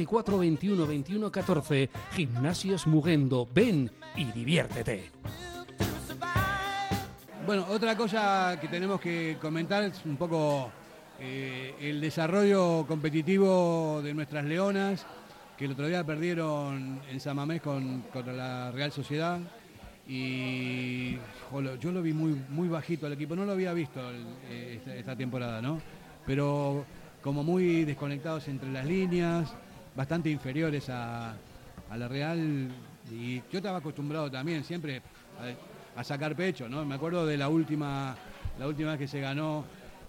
[0.00, 1.90] 24 21 21 14.
[2.12, 3.46] Gimnasios Mugendo.
[3.52, 5.10] Ven y diviértete.
[7.44, 10.70] Bueno, otra cosa que tenemos que comentar es un poco
[11.18, 15.04] eh, el desarrollo competitivo de nuestras leonas,
[15.58, 19.38] que el otro día perdieron en Samamés con, contra la Real Sociedad.
[20.08, 21.16] Y
[21.78, 24.00] yo lo vi muy, muy bajito al equipo, no lo había visto
[24.48, 25.78] eh, esta, esta temporada, ¿no?
[26.26, 26.86] Pero
[27.22, 29.54] como muy desconectados entre las líneas,
[29.94, 31.34] bastante inferiores a,
[31.90, 32.68] a la Real
[33.10, 35.02] y yo estaba acostumbrado también siempre
[35.96, 36.84] a, a, sacar pecho, ¿no?
[36.84, 38.16] Me acuerdo de la última,
[38.58, 39.64] la última vez que se ganó,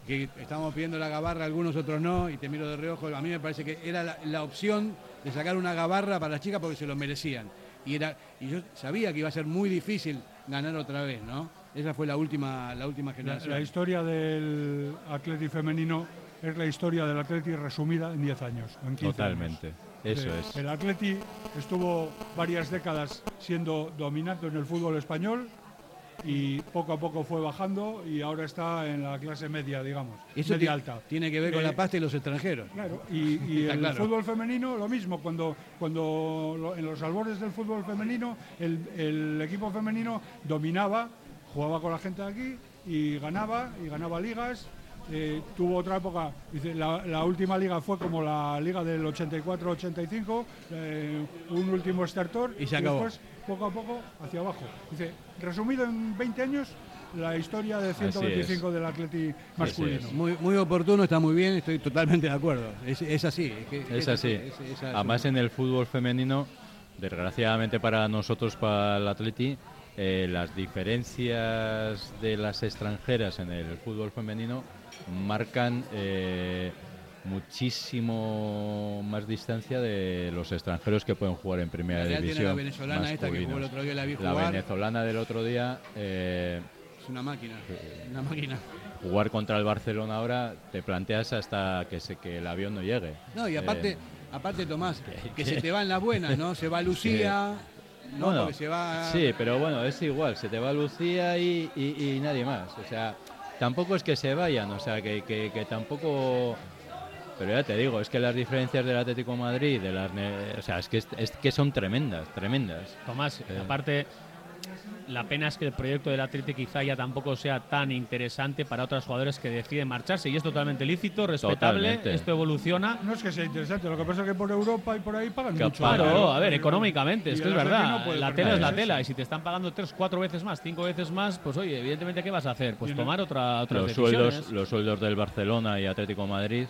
[0.05, 3.29] que estábamos pidiendo la gabarra, algunos otros no, y te miro de reojo, a mí
[3.29, 6.75] me parece que era la, la opción de sacar una gabarra para las chicas porque
[6.75, 7.49] se lo merecían.
[7.85, 11.49] Y, era, y yo sabía que iba a ser muy difícil ganar otra vez, ¿no?
[11.73, 13.49] Esa fue la última, la última generación.
[13.49, 16.05] La, la historia del Atleti femenino
[16.41, 18.77] es la historia del Atleti resumida en 10 años.
[18.83, 19.77] En 15 Totalmente, años.
[20.03, 20.55] eso Eh, es.
[20.55, 21.17] El Atleti
[21.57, 25.47] estuvo varias décadas siendo dominante en el fútbol español
[26.23, 30.53] y poco a poco fue bajando y ahora está en la clase media, digamos, Eso
[30.53, 30.99] media alta.
[31.07, 32.69] tiene que ver con Eh, la pasta y los extranjeros.
[32.73, 33.95] Claro, y, el claro.
[34.03, 39.41] fútbol femenino lo mismo, cuando, cuando lo- en los albores del fútbol femenino el, el
[39.41, 41.09] equipo femenino dominaba,
[41.53, 44.67] jugaba con la gente de aquí y ganaba, y ganaba ligas.
[45.11, 50.45] Eh, tuvo otra época, dice, la, la última liga fue como la liga del 84-85,
[50.71, 53.03] eh, un último estertor Y se acabó.
[53.03, 54.63] después poco a poco hacia abajo.
[54.91, 55.11] Dice,
[55.41, 56.69] resumido en 20 años,
[57.17, 60.11] la historia de 125 del Atleti masculino.
[60.13, 62.69] Muy, muy oportuno, está muy bien, estoy totalmente de acuerdo.
[62.85, 63.47] Es, es así.
[63.47, 64.31] Es, que- Es así.
[64.31, 64.85] es- es así.
[64.85, 66.47] Además, en el fútbol femenino,
[66.99, 69.57] desgraciadamente para nosotros, para el Atleti,
[69.97, 74.63] eh, las diferencias de las extranjeras en el fútbol femenino
[75.07, 76.71] marcan eh,
[77.25, 82.45] muchísimo más distancia de los extranjeros que pueden jugar en primera La división.
[82.45, 84.51] la venezolana esta que jugó el otro día, la vi La jugar.
[84.51, 86.61] venezolana del otro día, eh,
[87.01, 87.55] Es una máquina,
[88.09, 88.57] una máquina.
[89.01, 93.13] jugar contra el Barcelona ahora, te planteas hasta que, se, que el avión no llegue.
[93.35, 93.97] No, y aparte, Eh,
[94.31, 95.01] aparte Tomás,
[95.35, 96.55] que se te van las buenas, ¿no?
[96.55, 97.53] Se va Lucía,
[98.17, 98.25] ¿no?
[98.27, 99.09] Bueno, se va...
[99.11, 102.69] Sí, pero bueno, es igual, se te va Lucía y, y- y nadie más.
[102.77, 103.15] O sea,
[103.61, 106.57] tampoco es que se vayan, o sea, que, que- que tampoco...
[107.37, 110.11] Pero ya te digo, es que las diferencias del Atlético de Madrid, de las,
[110.57, 112.97] o sea, es que, es, es que son tremendas, tremendas.
[113.05, 114.07] Tomás, Eh, aparte,
[115.07, 118.83] la pena es que el proyecto del Atleti quizá ya tampoco sea tan interesante para
[118.85, 122.13] otros jugadores que deciden marcharse y es totalmente lícito, respetable, Totalmente.
[122.13, 122.99] esto evoluciona.
[123.03, 125.29] No es que sea interesante, lo que pasa es que por Europa y por ahí
[125.29, 125.77] pagan Que mucho.
[125.77, 126.31] Claro, dinero.
[126.33, 128.05] a ver, económicamente, es que es verdad.
[128.05, 129.01] no la tela es la tela eso.
[129.01, 132.23] y si te están pagando tres, cuatro veces más, cinco veces más, pues oye, evidentemente,
[132.23, 132.75] ¿qué vas a hacer?
[132.75, 134.33] Pues tomar otra, otras los decisiones.
[134.35, 136.67] sueldos, los sueldos del Barcelona y Atlético de Madrid,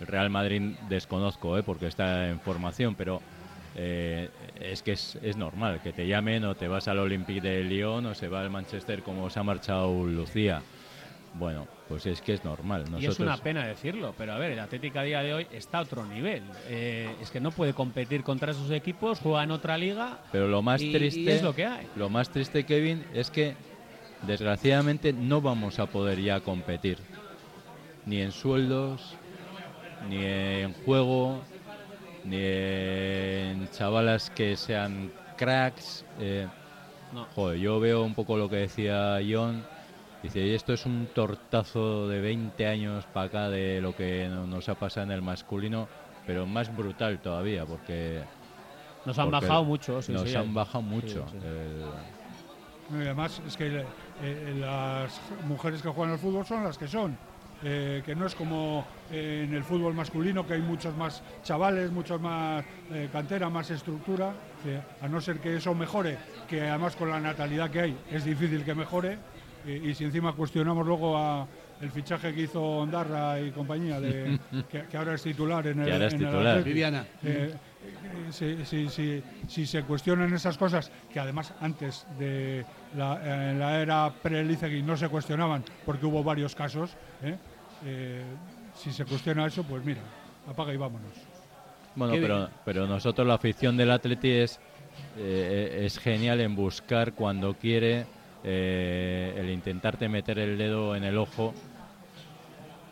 [0.00, 1.62] el Real Madrid desconozco, ¿eh?
[1.62, 3.20] porque está en formación, pero
[3.76, 4.28] eh,
[4.60, 8.06] es que es, es normal que te llamen o te vas al Olympique de Lyon
[8.06, 10.62] o se va al Manchester como se ha marchado Lucía.
[11.34, 12.82] Bueno, pues es que es normal.
[12.82, 15.46] Y es Nosotros, una pena decirlo, pero a ver, el Atlético a día de hoy
[15.52, 16.42] está a otro nivel.
[16.68, 20.18] Eh, es que no puede competir contra esos equipos, juega en otra liga.
[20.32, 21.86] Pero lo más y- triste, y es lo que hay.
[21.94, 23.54] lo más triste, Kevin, es que
[24.22, 26.98] desgraciadamente no vamos a poder ya competir,
[28.06, 29.14] ni en sueldos,
[30.08, 31.42] ni en juego,
[32.26, 36.04] ni en chavalas que sean cracks.
[36.18, 36.46] eh,
[37.12, 37.24] No.
[37.36, 39.64] Joder, yo veo un poco lo que decía John.
[40.22, 44.44] Dice, "Y esto es un tortazo de 20 años para acá de lo que no-
[44.46, 45.88] nos ha pasado en el masculino,
[46.26, 48.22] pero más brutal todavía, porque
[49.04, 51.24] Nos han porque bajado mucho, sí, nos sí, han hay- bajado mucho.
[51.30, 51.36] sí.
[51.36, 51.84] El-
[52.98, 53.84] Y además es que
[54.22, 57.16] eh, las mujeres que juegan al fútbol son las que son.
[57.64, 61.90] Eh, que no es como eh, en el fútbol masculino que hay muchos más chavales,
[61.90, 64.32] muchos más eh, cantera, más estructura.
[65.00, 68.62] a no ser que eso mejore, que además con la natalidad que hay es difícil
[68.64, 69.18] que mejore.
[69.66, 71.46] Y, y si encima cuestionamos luego a
[71.80, 74.38] el fichaje que hizo Ondarra y compañía, de,
[74.70, 76.62] que, que ahora es titular en el, Que ahora es en titular.
[76.64, 77.06] Viviana.
[77.22, 77.54] eh,
[78.30, 83.80] si, si- si- si se cuestionan esas cosas, que además antes de la, en la
[83.80, 87.38] era pre-Licegui no se cuestionaban porque hubo varios casos, ¿eh?
[87.82, 88.36] Eh,
[88.72, 90.02] si se cuestiona eso, pues mira,
[90.46, 91.14] apaga y vámonos.
[91.94, 94.60] Bueno, pero, pero nosotros la afición del Atleti es,
[95.14, 98.06] eh, es genial en buscar cuando quiere
[98.42, 101.54] eh, el intentarte meter el dedo en el ojo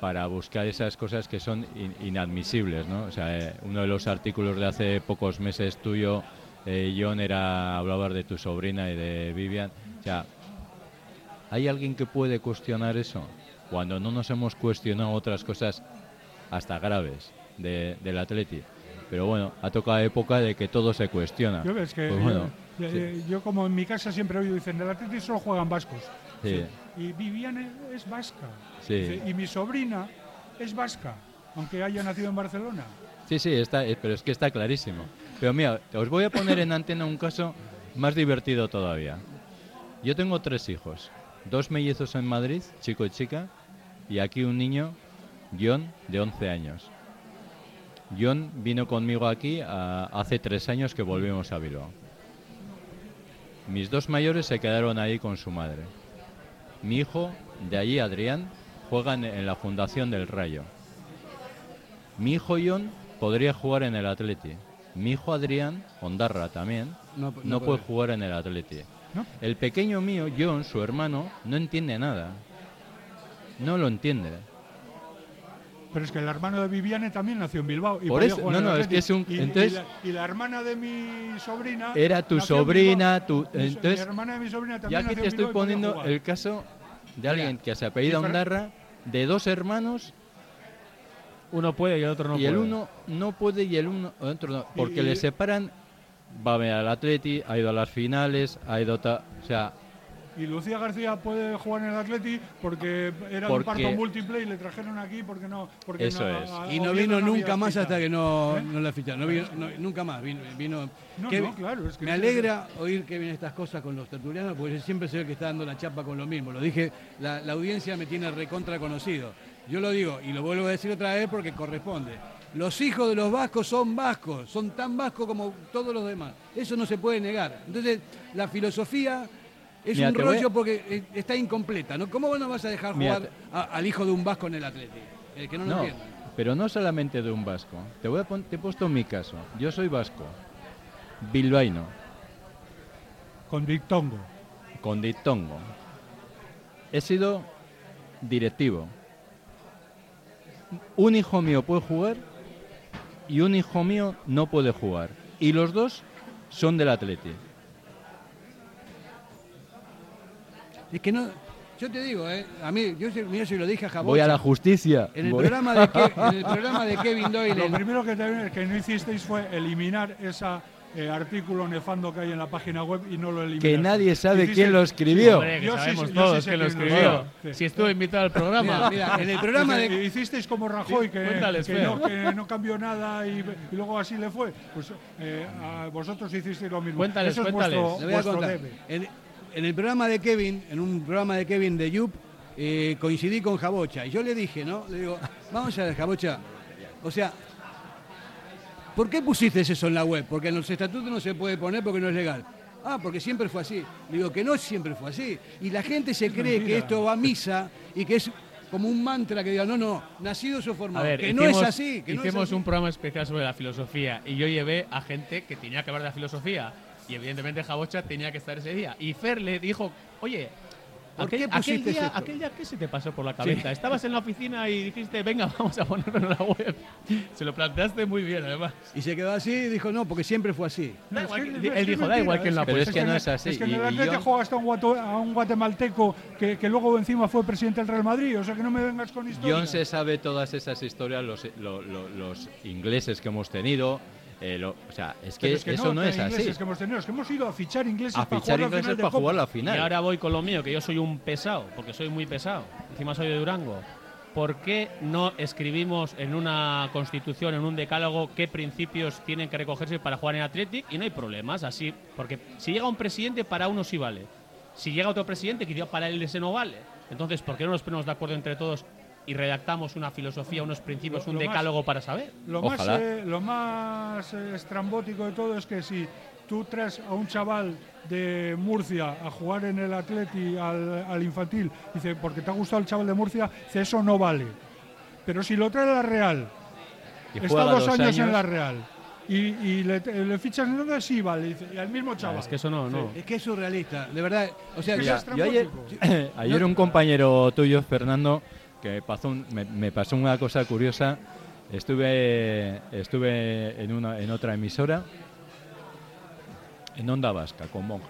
[0.04, 3.04] para buscar esas cosas que son in- inadmisibles, ¿no?
[3.04, 6.22] O sea, eh, uno de los artículos de hace pocos meses tuyo,
[6.66, 9.70] eh, John, era hablabas de tu sobrina y de Vivian.
[9.98, 10.26] O sea,
[11.50, 13.26] ¿hay alguien que puede cuestionar eso?
[13.70, 15.82] Cuando no nos hemos cuestionado otras cosas
[16.50, 18.60] hasta graves de- del Atleti.
[19.08, 21.64] Pero bueno, ha tocado época de que todo se cuestiona.
[21.64, 23.30] Yo, ves que Pues bueno, eh, sí.
[23.30, 26.02] yo como en mi casa siempre he oído, dicen, del Atleti solo juegan vascos.
[26.42, 26.62] Sí.
[26.98, 28.48] Y Viviane es vasca.
[28.86, 28.94] Sí.
[28.94, 30.08] Dice, y mi sobrina
[30.58, 31.14] es vasca,
[31.56, 32.84] aunque haya nacido en Barcelona.
[33.28, 35.04] Sí, sí, está, eh, pero es que está clarísimo.
[35.40, 37.54] Pero mira, os voy a poner en antena un caso
[37.94, 39.18] más divertido todavía.
[40.02, 41.10] Yo tengo tres hijos,
[41.50, 43.48] dos mellizos en Madrid, chico y chica,
[44.08, 44.92] y aquí un niño,
[45.58, 46.90] John, de 11 años.
[48.20, 51.90] John vino conmigo aquí a- hace tres años que volvimos a Bilbao.
[53.66, 55.82] Mis dos mayores se quedaron ahí con su madre.
[56.82, 57.30] Mi hijo,
[57.70, 58.46] de allí Adrián,
[58.94, 60.62] juega en, en la Fundación del Rayo.
[62.18, 64.52] Mi hijo John podría jugar en el Atleti.
[64.94, 67.78] Mi hijo Adrián, Ondarra también, No, no, no puede puede.
[67.88, 68.82] jugar en el Atleti.
[69.14, 69.26] ¿No?
[69.40, 72.30] El pequeño mío, John, su hermano, no entiende nada.
[73.58, 74.30] No lo entiende.
[75.92, 77.98] Pero es que el hermano de Viviane también nació en Bilbao.
[78.02, 80.24] Y Por eso- no, no, es que es un- Y, y entonces- la, y la
[80.24, 81.92] hermana de mi sobrina.
[81.96, 83.42] Era tu sobrina, Bilbao.
[83.50, 86.62] tu- entonces- mi hermana de mi sobrina Y aquí nació te estoy poniendo el caso
[87.16, 88.70] de alguien que se apellida Ondarra,
[89.06, 90.12] de dos hermanos,
[91.52, 92.48] Uno puede y el otro no y puede.
[92.48, 94.66] el uno no puede y el uno el otro no.
[94.74, 95.70] Porque Y- le separan,
[96.44, 98.98] va a ver al Atleti, ha ido a las finales, ha ido...
[98.98, 99.72] ta- o sea,
[100.36, 104.40] Y Lucía García puede jugar en el Atleti porque era de un Porque- parto múltiple
[104.40, 105.68] y le trajeron aquí porque no.
[105.86, 106.50] Porque Eso no- es.
[106.50, 107.82] a- Y no vino nunca más ficha.
[107.82, 108.62] hasta que no, ¿Eh?
[108.62, 109.20] no la ficharon.
[109.20, 110.20] No vino, no- nunca más.
[110.22, 113.52] Vino, vino- No, que- no, claro, es que me es- alegra oír que vienen estas
[113.52, 116.26] cosas con los tertulianos, porque siempre se ve que está dando la chapa con lo
[116.26, 116.50] mismo.
[116.52, 119.32] Lo dije, la, la audiencia me tiene recontra conocido.
[119.68, 122.12] Yo lo digo y lo vuelvo a decir otra vez porque corresponde.
[122.54, 126.32] Los hijos de los vascos son vascos, son tan vascos como todos los demás.
[126.54, 127.62] Eso no se puede negar.
[127.66, 128.00] Entonces,
[128.34, 129.26] la filosofía
[129.84, 131.96] es Mira, un a- rollo porque eh, está incompleta.
[131.98, 132.08] ¿no?
[132.10, 134.54] ¿Cómo vos no vas a dejar Mira, jugar a- al hijo de un vasco en
[134.54, 135.04] el Atlético?
[135.36, 136.04] El que no lo No, entienda.
[136.36, 137.76] pero no solamente de un vasco.
[138.00, 139.36] Te, voy a pon- te he puesto mi caso.
[139.58, 140.24] Yo soy vasco,
[141.32, 141.84] bilbaíno,
[143.50, 144.18] Con dictongo.
[144.80, 145.58] con diptongo.
[146.92, 147.42] He sido
[148.20, 148.86] directivo.
[150.96, 152.16] Un hijo mío puede jugar
[153.28, 155.10] y un hijo mío no puede jugar.
[155.40, 156.02] Y los dos
[156.48, 157.32] son del Atleti.
[160.94, 161.28] Es que no.
[161.78, 162.46] Yo te digo, ¿eh?
[162.62, 164.06] A mí, yo, mira, se lo dije a Jabocha.
[164.08, 165.10] Voy a la justicia.
[165.12, 167.54] En el, Voy- programa de Ke- en el programa de Kevin Doyle.
[167.56, 170.46] Lo primero que, te- que no hicisteis fue eliminar ese
[171.10, 173.68] artículo nefando que hay en la página web y no lo eliminaste.
[173.68, 175.38] Que nadie sabe quién lo escribió.
[175.38, 177.24] Hombre, que Yo sí sabemos yo todos sí quién lo escribió.
[177.50, 178.88] Si estuve invitado al programa.
[178.88, 180.04] Mira, mira, en el programa de.
[180.04, 181.84] Hicisteis como Rajoy, que, Cuéntales, que Fer.
[181.88, 183.40] no, que no cambió nada y,
[183.72, 184.52] y luego así le fue.
[184.72, 186.98] Pues eh, a vosotros hicisteis lo mismo.
[186.98, 187.80] Cuéntales, Eso es cuéntales.
[187.80, 188.50] vuestro, Le voy a vuestro contar.
[188.50, 188.70] debe.
[188.88, 189.08] En,
[189.54, 192.12] en el programa de Kevin, en un programa de Kevin de Yup,
[192.56, 194.04] eh, coincidí con Jabocha.
[194.06, 194.84] Y yo le dije, ¿no?
[194.88, 195.18] Le digo,
[195.52, 196.38] vamos a ver, Jabocha.
[197.02, 197.32] O sea,
[198.96, 200.26] ¿por qué pusiste eso en la web?
[200.28, 202.44] Porque en los estatutos no se puede poner porque no es legal.
[202.84, 203.82] Ah, porque siempre fue así.
[204.10, 205.38] Le digo que no siempre fue así.
[205.60, 208.30] Y la gente se cree que esto va a misa y que es
[208.70, 211.16] como un mantra que diga, no, no, nacidos o formados.
[211.18, 212.02] que hicimos, no es así.
[212.02, 212.54] Que no es hicimos así.
[212.54, 216.02] un programa especial sobre la filosofía y yo llevé a gente que tenía que hablar
[216.02, 216.72] de la filosofía.
[217.08, 218.96] Y evidentemente Jabocha tenía que estar ese día.
[218.98, 219.90] Y Fer le dijo,
[220.20, 220.48] oye,
[221.16, 222.18] ¿Por aquel, qué aquel día, esto?
[222.18, 223.70] aquel día, ¿qué se te pasó por la cabeza?
[223.70, 226.74] Estabas en la oficina y dijiste, venga, vamos a ponerlo en la web.
[227.36, 228.72] Se lo planteaste muy bien, además.
[228.96, 230.92] Y se quedó así y dijo, no, porque siempre fue así.
[231.10, 232.90] Da Es que- que- es él dijo, da mentira, igual que en la Pero es
[232.90, 233.48] que no en- es así.
[233.50, 236.68] Es que en el Atleti yo- juega hasta un, guato- a un guatemalteco que, que
[236.68, 238.40] luego encima fue presidente del Real Madrid.
[238.40, 239.56] O sea que no me vengas con historias.
[239.56, 244.00] John se sabe todas esas historias, los, lo- lo- los ingleses que hemos tenido.
[244.46, 246.32] Eh, lo- o sea, es que, Pero es que eso no, es así.
[246.32, 248.60] ingleses que hemos tenido, es que hemos ido a fichar ingleses A para fichar jugar
[248.60, 249.80] la ingleses final de para jugar la Y final.
[249.80, 252.64] ahora voy con lo mío, que yo soy un pesado, porque soy muy pesado.
[252.90, 253.80] Encima soy de Durango.
[254.34, 259.98] ¿Por qué no escribimos en una constitución, en un decálogo, qué principios tienen que recogerse
[260.00, 260.84] para jugar en Athletic?
[260.90, 261.94] Y no hay problemas, así.
[262.16, 264.26] Porque si llega un presidente, para uno sí vale.
[264.74, 266.78] Si llega otro presidente, quizá para él ese no vale.
[267.10, 268.84] Entonces, ¿por qué no nos ponemos de acuerdo entre todos
[269.26, 272.32] y redactamos una filosofía, unos principios, Lo- un lo más- decálogo para saber?
[272.46, 272.92] Lo Ojalá.
[272.92, 276.06] más, eh, lo más eh, estrambótico de todo es que si
[276.48, 277.74] tú traes a un chaval
[278.08, 282.80] de Murcia a jugar en el Atleti al, al infantil, dice, porque te ha gustado
[282.80, 284.46] el chaval de Murcia, dice, eso no vale.
[285.24, 286.46] Pero si lo trae a la Real,
[287.34, 288.76] Y está dos dos años, en la Real,
[289.26, 292.40] y, y le, le fichas en donde sí vale, y al mismo chaval.
[292.40, 293.10] Es que eso no, no.
[293.16, 294.50] Es que es surrealista, de verdad.
[294.76, 295.44] O sea, Es ya- es Yo
[296.36, 298.42] ayer un compañero tuyo, Fernando,
[299.52, 301.18] me, me pasó una cosa curiosa.
[301.72, 305.04] Estuve, estuve en, una, en otra emisora,
[306.94, 308.06] en Onda Vasca, con Monje.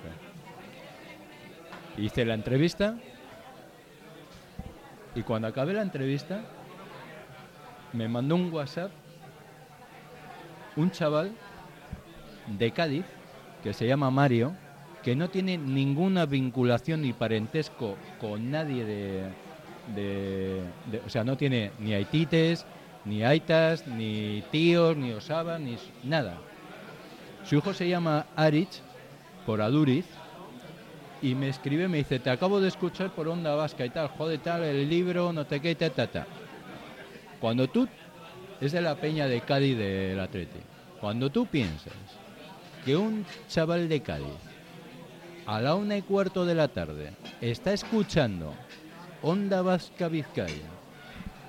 [1.97, 2.97] Hice la entrevista
[5.15, 6.41] y cuando acabé la entrevista
[7.93, 8.91] me mandó un WhatsApp
[10.75, 11.33] un chaval
[12.59, 13.05] de Cádiz
[13.63, 14.57] que se llama Mario,
[15.05, 19.31] que no tiene ninguna vinculación ni parentesco con nadie de,
[19.95, 20.63] de-
[21.05, 22.65] o sea, no tiene ni aitites,
[23.05, 26.39] ni aitas, ni tíos, ni osabas, ni nada.
[27.45, 28.81] Su hijo se llama Arich,
[29.45, 30.07] por Aduriz,
[31.23, 34.41] y me escribe, me dice, te acabo de escuchar por Onda Vasca y tal, joder,
[34.41, 36.27] tal, el libro, no te qué, ta, ta.
[37.41, 37.87] Cuando tú,
[38.61, 40.61] es de la peña de Cádiz del Atleti,
[41.01, 41.93] cuando tú piensas
[42.85, 44.27] que un chaval de Cádiz
[45.47, 47.11] a la una y cuarto de la tarde
[47.41, 48.55] está escuchando
[49.27, 50.53] Onda Vasca Vizcaya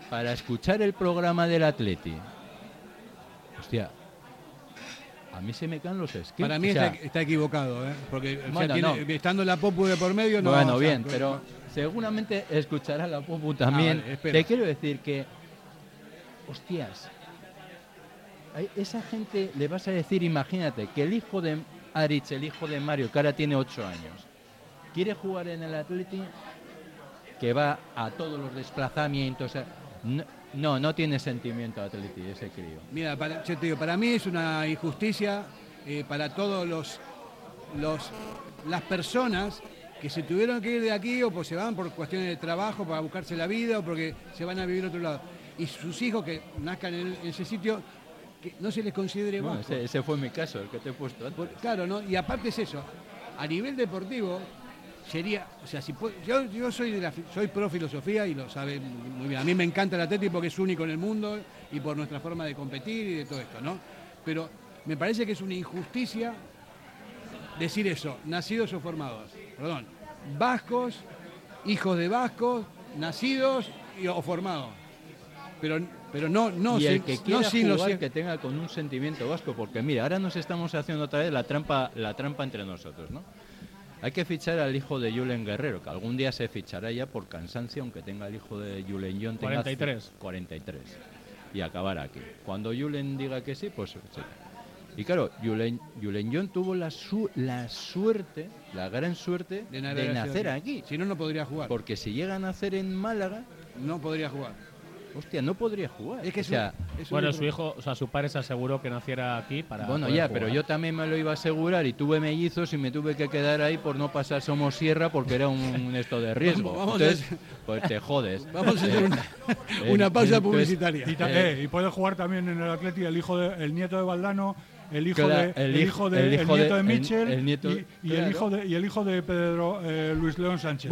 [0.10, 2.14] para escuchar el programa del Atleti,
[3.60, 3.90] hostia,
[5.34, 6.48] a mí se me caen los esquemas.
[6.50, 7.94] Para mí O sea, está, está equivocado, ¿eh?
[8.10, 9.14] porque o sea, Bueno, tiene- no.
[9.14, 10.52] estando la Popu de por medio, no.
[10.52, 11.42] bueno, sea, bien, pero
[11.74, 14.02] seguramente escuchará la Popu también.
[14.06, 14.32] Ah, vale.
[14.32, 15.26] Te quiero decir que,
[16.48, 17.10] hostias,
[18.56, 21.58] a esa gente le vas a decir, imagínate, que el hijo de
[21.94, 24.26] Aritz, el hijo de Mario, que ahora tiene 8 años,
[24.94, 26.22] quiere jugar en el Atleti,
[27.40, 29.54] que va a todos los desplazamientos.
[30.04, 30.24] No,
[30.54, 32.80] no, no tiene sentimiento Atleti ese crío.
[32.92, 35.44] Mira, para, yo te digo, para mí es una injusticia
[35.86, 37.00] eh, para todos los,
[37.80, 38.10] los
[38.70, 39.62] las personas
[40.02, 42.86] que se tuvieron que ir de aquí o pues se van por cuestiones de trabajo
[42.86, 45.22] para buscarse la vida o porque se van a vivir a otro lado.
[45.58, 47.82] Y sus hijos que nazcan en, en ese sitio,
[48.42, 49.76] que no se les considere Bueno, vascos.
[49.76, 51.36] ese, ese fue mi caso, el que te he puesto antes.
[51.38, 52.02] Por- claro, ¿no?
[52.02, 52.84] Y aparte es eso,
[53.38, 54.40] a nivel deportivo
[55.10, 58.50] sería, o sea, si pu- yo, yo soy de la soy pro filosofía y lo
[58.50, 59.40] sabe muy bien.
[59.40, 61.40] A mí me encanta el Atleti porque es único en el mundo
[61.72, 63.78] y por nuestra forma de competir y de todo esto, ¿no?
[64.24, 64.50] Pero
[64.86, 66.34] me parece que es una injusticia
[67.60, 69.32] decir eso, nacidos o formados.
[69.58, 69.86] Perdón,
[70.38, 70.96] vascos,
[71.66, 72.66] hijos de vascos,
[72.98, 73.70] nacidos
[74.02, 74.70] y- o formados.
[75.62, 75.80] pero,
[76.12, 78.60] pero no, no, y el sin- que no quiera los jugar cien- que tenga con
[78.60, 82.44] un sentimiento vasco, porque mira, ahora nos estamos haciendo otra vez la trampa, la trampa
[82.44, 83.24] entre nosotros, ¿no?
[84.06, 87.28] Hay que fichar al hijo de Julen Guerrero, que algún día se fichará ya por
[87.28, 89.38] cansancio, aunque tenga el hijo de Julen John.
[89.38, 90.14] tenga 43.
[90.20, 90.82] 43.
[91.56, 92.20] Y acabar aquí.
[92.46, 93.98] Cuando Julen diga que sí, pues sí.
[94.96, 100.14] Y claro, Julen, Julen John tuvo la, su- la suerte, la gran suerte de, nacido
[100.14, 100.78] nacer aquí.
[100.82, 100.88] aquí.
[100.88, 101.68] Si no, no podría jugar.
[101.68, 103.44] Porque si llega a nacer en Málaga,
[103.82, 104.54] no podría jugar.
[105.18, 106.26] Hostia, no podría jugar.
[106.26, 108.38] Es que O sea, un- es un- Bueno, su hijo, o sea, su padre se
[108.40, 109.86] aseguró que naciera aquí para.
[109.86, 110.42] Bueno, poder ya, jugar.
[110.42, 113.30] pero yo también me lo iba a asegurar y tuve mellizos y me tuve que
[113.30, 116.74] quedar ahí por no pasar Somos Sierra porque era un, un esto de riesgo.
[116.74, 117.26] Vamos- a Entonces,
[117.66, 118.46] pues te jodes.
[118.54, 119.16] Vamos a hacer una-
[119.86, 121.10] eh, una pausa entonces, publicitaria.
[121.10, 123.74] Y, ta- eh, eh, y puede jugar también en el Atleti el hijo de- el
[123.74, 124.56] nieto de Valdano,
[124.92, 127.46] el hijo Claro, de el el hijo- de el hijo nieto de el- Mitchell el
[127.46, 128.26] nieto- y, y claro.
[128.26, 130.92] el hijo de y el hijo de Pedro eh, Luis León Sánchez.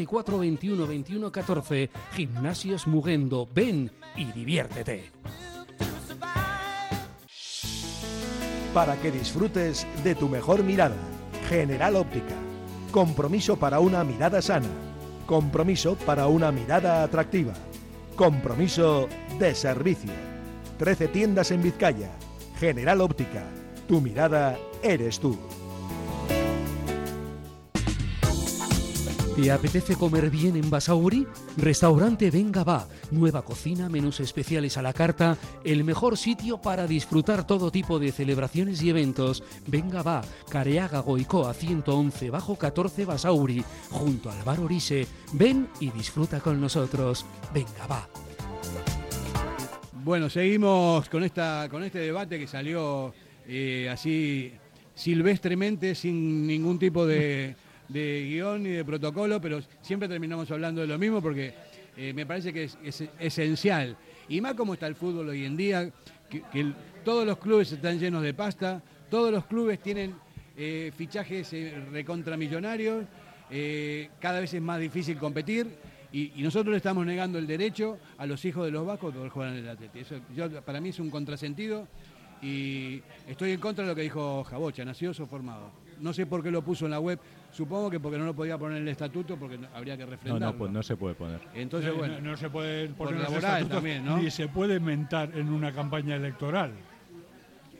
[0.05, 1.89] 944 21 21 14.
[2.13, 3.47] Gimnasios Mugendo.
[3.53, 5.11] Ven y diviértete.
[8.73, 10.95] Para que disfrutes de tu mejor mirada.
[11.49, 12.35] General Óptica.
[12.91, 14.69] Compromiso para una mirada sana.
[15.25, 17.53] Compromiso para una mirada atractiva.
[18.15, 19.07] Compromiso
[19.39, 20.11] de servicio.
[20.77, 22.11] 13 tiendas en Vizcaya.
[22.59, 23.43] General Óptica.
[23.87, 25.37] Tu mirada eres tú.
[29.35, 31.25] ¿Te apetece comer bien en Basauri?
[31.55, 32.87] Restaurante Venga Va.
[33.11, 38.11] Nueva cocina, menús especiales a la carta, el mejor sitio para disfrutar todo tipo de
[38.11, 39.41] celebraciones y eventos.
[39.67, 45.07] Venga Va, Careaga Goicoa 111 bajo 14 Basauri, junto al bar Orise.
[45.31, 47.25] Ven y disfruta con nosotros.
[47.53, 48.09] Venga Va.
[50.03, 53.13] Bueno, seguimos con esta con este debate que salió
[53.47, 54.51] eh, así
[54.93, 57.55] silvestremente, sin ningún tipo de,
[57.91, 61.53] de guion ni de protocolo, pero siempre terminamos hablando de lo mismo porque
[61.97, 63.97] eh, me parece que es, es esencial.
[64.29, 65.89] Y más como está el fútbol hoy en día,
[66.29, 66.71] que, que
[67.03, 70.15] todos los clubes están llenos de pasta, todos los clubes tienen
[70.57, 73.05] eh, fichajes eh, recontramillonarios,
[74.21, 75.67] cada vez es más difícil competir
[76.13, 79.29] y, y nosotros le estamos negando el derecho a los hijos de los vascos poder
[79.29, 79.99] jugar en el Atleti.
[79.99, 80.15] Eso
[80.65, 81.85] para mí es un contrasentido
[82.41, 85.69] y estoy en contra de lo que dijo Jabocha, nació formado.
[85.99, 87.19] No sé por qué lo puso en la web,
[87.51, 90.11] supongo que porque no lo podía poner en el estatuto porque no- habría que No,
[90.11, 90.47] refrendarlo.
[90.53, 91.39] no, pues no se puede poner.
[91.53, 94.17] Entonces, No, bueno, no, no se puede poner en laboral estatutos, también, ¿no?
[94.17, 96.71] ni se puede mentar en una campaña electoral,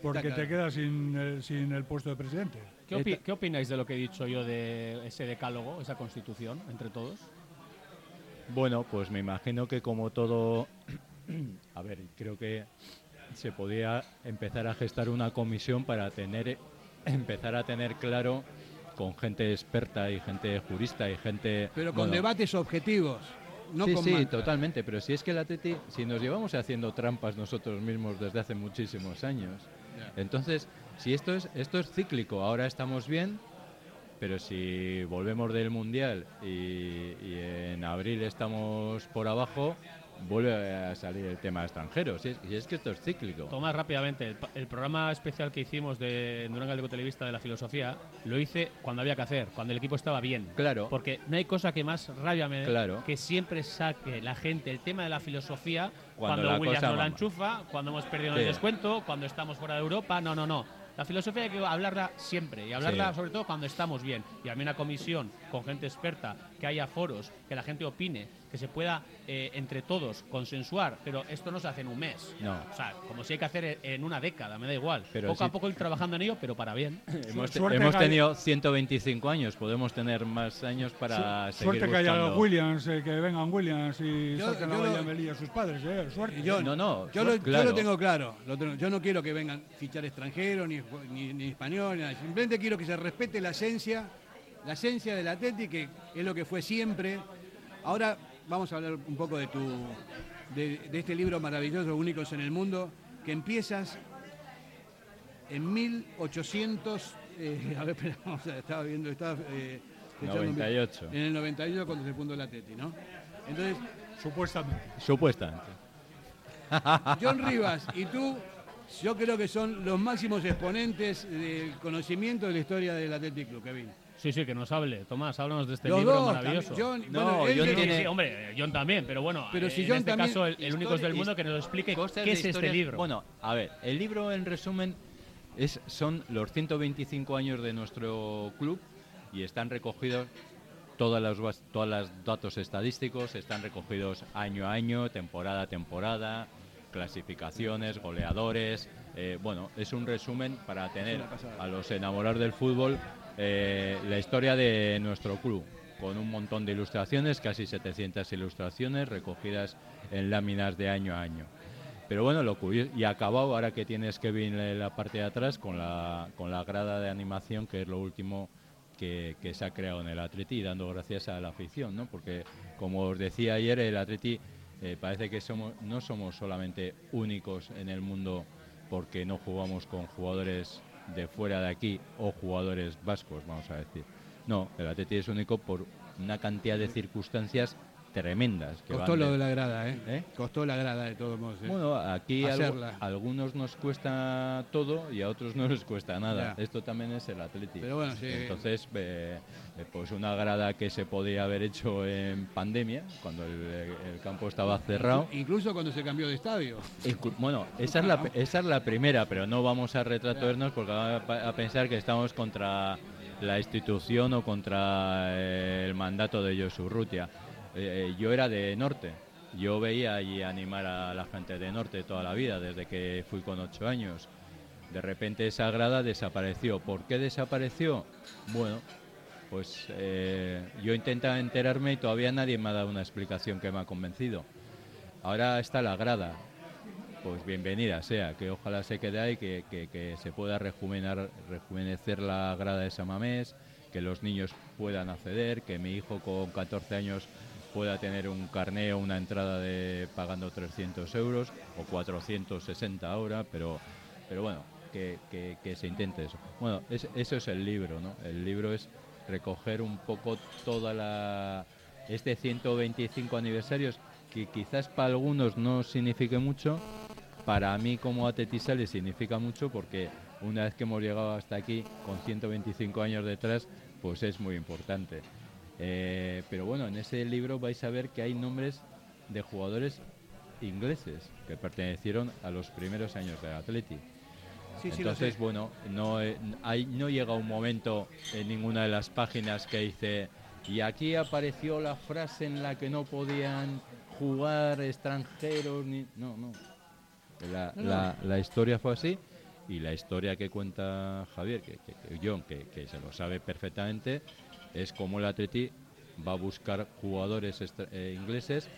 [0.02, 0.36] porque claro.
[0.36, 2.60] te quedas sin, el- sin el puesto de presidente.
[2.88, 6.62] ¿Qué, opi- qué opináis de lo que he dicho yo de ese decálogo, esa constitución,
[6.70, 7.20] entre todos?
[8.50, 10.68] Bueno, pues me imagino que como todo,
[11.76, 12.66] a ver, creo que
[13.34, 16.58] se podía empezar a gestar una comisión para tener,
[17.06, 18.44] empezar a tener claro
[19.02, 21.72] con gente experta y gente jurista y gente...
[21.74, 23.20] pero con bueno, debates objetivos,
[23.74, 26.94] no sí, con sí, totalmente, pero si es que el Atleti, si nos llevamos haciendo
[26.94, 29.60] trampas nosotros mismos desde hace muchísimos años,
[30.16, 30.68] entonces,
[31.00, 33.40] si esto es, esto es cíclico, ahora estamos bien,
[34.20, 37.40] pero si volvemos del Mundial y, y
[37.74, 39.76] en abril estamos por abajo,
[40.28, 42.18] vuelve a salir el tema extranjero.
[42.20, 43.46] Si es, si es que esto es cíclico.
[43.46, 47.98] Tomás, rápidamente, el, el programa especial que hicimos de Durán Gallego Televista de la filosofía
[48.26, 50.50] lo hice cuando había que hacer, cuando el equipo estaba bien.
[50.56, 50.88] Claro.
[50.90, 53.04] Porque no hay cosa que más rabia me dé Claro.
[53.06, 56.96] que siempre saque la gente el tema de la filosofía Cuando cuando, la Williams no
[56.96, 58.42] la enchufa, cuando hemos perdido Sí.
[58.42, 60.22] el descuento, cuando estamos fuera de Europa.
[60.22, 60.66] No, no, no.
[60.98, 63.16] La filosofía hay que hablarla siempre y hablarla Sí.
[63.16, 64.24] sobre todo cuando estamos bien.
[64.44, 68.28] Y a mí una comisión con gente experta, que haya foros, que la gente opine,
[68.52, 72.36] que se pueda eh, entre todos consensuar, pero esto no se hace en un mes.
[72.42, 72.52] No.
[72.72, 75.06] O sea, como si hay que hacer en una década, me da igual.
[75.14, 77.02] Pero poco sí- a poco ir trabajando en ello, pero para bien.
[77.30, 81.98] Hemos, te- Suerte hemos tenido 125 años, podemos tener más años para seguir Suerte que
[81.98, 82.38] haya buscando.
[82.40, 86.10] Williams, eh, que vengan Williams y Yo- saquen yo a lo- a sus padres, eh,
[86.14, 86.42] suerte.
[86.44, 87.70] Yo, No, no, yo, lo, yo claro.
[87.70, 88.36] lo tengo claro.
[88.46, 90.81] lo tengo- yo no quiero que vengan fichar extranjeros, ni,
[91.12, 92.16] ni, ni español, ni nada.
[92.20, 94.08] simplemente quiero que se respete la esencia,
[94.66, 97.20] la esencia del Atleti, que es lo que fue siempre.
[97.84, 98.18] Ahora
[98.48, 99.60] vamos a hablar un poco de tu
[100.56, 102.92] de, de este libro maravilloso, Únicos en el Mundo,
[103.26, 103.98] que empiezas
[105.50, 107.16] en 1800.
[107.40, 109.38] eh, a ver, espera, vamos a- estaba viendo, estaba.
[109.50, 109.80] eh,
[110.22, 111.10] echando un- 98.
[111.12, 112.94] En el 98 cuando se fundó el Atleti, ¿no?
[113.48, 113.76] Entonces,
[114.22, 114.84] Supuestamente.
[115.00, 115.66] Supuestamente.
[117.22, 118.38] John Rivas y tú,
[119.02, 123.64] yo creo que son los máximos exponentes del conocimiento de la historia del Athletic Club,
[123.64, 123.90] Kevin.
[124.18, 125.06] Sí, sí, que nos hable.
[125.06, 126.76] Tomás, háblanos de este Los libro dos, maravilloso.
[126.78, 129.70] John- No, bueno, él John que- Sí, tiene- sí, hombre, John también, pero bueno, Pero
[129.70, 132.32] si en John este también- caso el, el único del mundo que nos explique qué
[132.32, 132.98] es este libro.
[132.98, 134.96] Bueno, a ver, el libro en resumen
[135.58, 138.80] es, son los 125 años de nuestro club
[139.34, 140.28] y están recogidos
[140.98, 141.38] todas las
[141.72, 146.48] todos los datos estadísticos, están recogidos año a año, temporada a temporada,
[146.92, 148.90] clasificaciones, goleadores.
[149.16, 151.22] eh, bueno, es un resumen para tener
[151.60, 152.98] a los enamorados del fútbol
[153.38, 155.64] eh, la historia de nuestro club,
[156.00, 159.78] con un montón de ilustraciones, casi 700 ilustraciones recogidas
[160.12, 161.46] en láminas de año a año.
[162.08, 165.58] Pero bueno, lo curioso, y acabado ahora que tienes Kevin en la parte de atrás
[165.58, 168.50] con la, con la grada de animación, que es lo último
[168.98, 172.08] que, que se ha creado en el Atleti, dando gracias a la afición, ¿no?
[172.08, 172.44] Porque
[172.78, 174.42] como os decía ayer, el Atleti
[174.82, 175.40] eh, parece que
[175.84, 178.46] no somos solamente únicos en el mundo
[178.90, 180.82] porque no jugamos con jugadores
[181.16, 184.04] de fuera de aquí o jugadores vascos, vamos a decir.
[184.48, 185.86] No, el Atleti es único por
[186.20, 187.78] una cantidad de circunstancias
[188.14, 188.82] tremendas.
[188.84, 190.00] Que Costó van lo de- la grada, ¿eh?
[190.08, 190.24] ¿Eh?
[190.36, 191.58] Costó la grada de todos modos.
[191.64, 191.68] ¿eh?
[191.68, 192.98] Bueno, aquí algo- Hacerla.
[193.00, 196.56] a algunos nos cuesta todo y a otros no les cuesta nada.
[196.58, 196.64] Ya.
[196.64, 197.80] Esto también es el Atleti.
[197.80, 198.28] Pero bueno, sí.
[198.28, 199.40] Entonces, eh,
[199.92, 204.78] pues una grada que se podía haber hecho en pandemia, cuando el, el campo estaba
[204.80, 205.28] cerrado.
[205.32, 206.78] Incluso cuando se cambió de estadio.
[207.06, 210.92] Inclu- Bueno, esa es, la, esa es la primera, pero no vamos a retratarnos porque
[210.92, 212.98] van a, pensar que estamos contra
[213.42, 217.28] la institución o contra el mandato de Josu Urrutia.
[217.74, 219.22] Eh, yo era de Norte,
[219.54, 223.42] yo veía allí animar a la gente de Norte toda la vida, desde que fui
[223.44, 224.30] con ocho años.
[224.90, 226.80] De repente esa grada desapareció.
[226.82, 228.06] ¿Por qué desapareció?
[228.46, 228.84] Bueno,
[229.50, 233.80] pues eh, yo intentaba enterarme y todavía nadie me ha dado una explicación que me
[233.80, 234.46] ha convencido.
[235.24, 236.36] Ahora está la grada.
[237.22, 242.56] Pues bienvenida sea, que ojalá se quede ahí, que, que- que se pueda rejuvenecer la
[242.58, 243.56] grada de Samamés,
[243.92, 247.30] que los niños puedan acceder, que mi hijo con 14 años
[247.72, 253.82] pueda tener un carné o una entrada de pagando 300 euros o 460 ahora, pero,
[254.28, 255.22] pero bueno, que,
[255.76, 256.40] se intente eso.
[256.60, 258.18] Bueno, es- eso es el libro, ¿no?
[258.24, 258.90] El libro es
[259.26, 261.68] recoger un poco toda la
[262.08, 266.84] este 125 aniversarios que quizás para algunos no signifique mucho,
[267.44, 271.88] para mí como atletista le significa mucho porque una vez que hemos llegado hasta aquí
[272.02, 273.70] con 125 años detrás,
[274.00, 275.26] pues es muy importante.
[275.84, 278.82] Eh, pero bueno, en ese libro vais a ver que hay nombres
[279.30, 280.00] de jugadores
[280.62, 283.98] ingleses que pertenecieron a los primeros años del Atleti.
[284.80, 289.66] Sí, Entonces, bueno, no, eh, hay, no llega un momento en ninguna de las páginas
[289.68, 290.30] que dice,
[290.68, 293.82] y aquí apareció la frase en la que no podían
[294.20, 296.06] jugar extranjeros, ni...
[296.16, 296.54] No, no.
[297.52, 297.90] La, No, no.
[297.90, 299.18] la- la historia fue así,
[299.68, 303.40] y la historia que cuenta Javier, que, que- que John, que, que se lo sabe
[303.40, 304.22] perfectamente,
[304.74, 305.70] es cómo el Atleti
[306.28, 307.62] va a buscar jugadores
[307.92, 308.70] eh, ingleses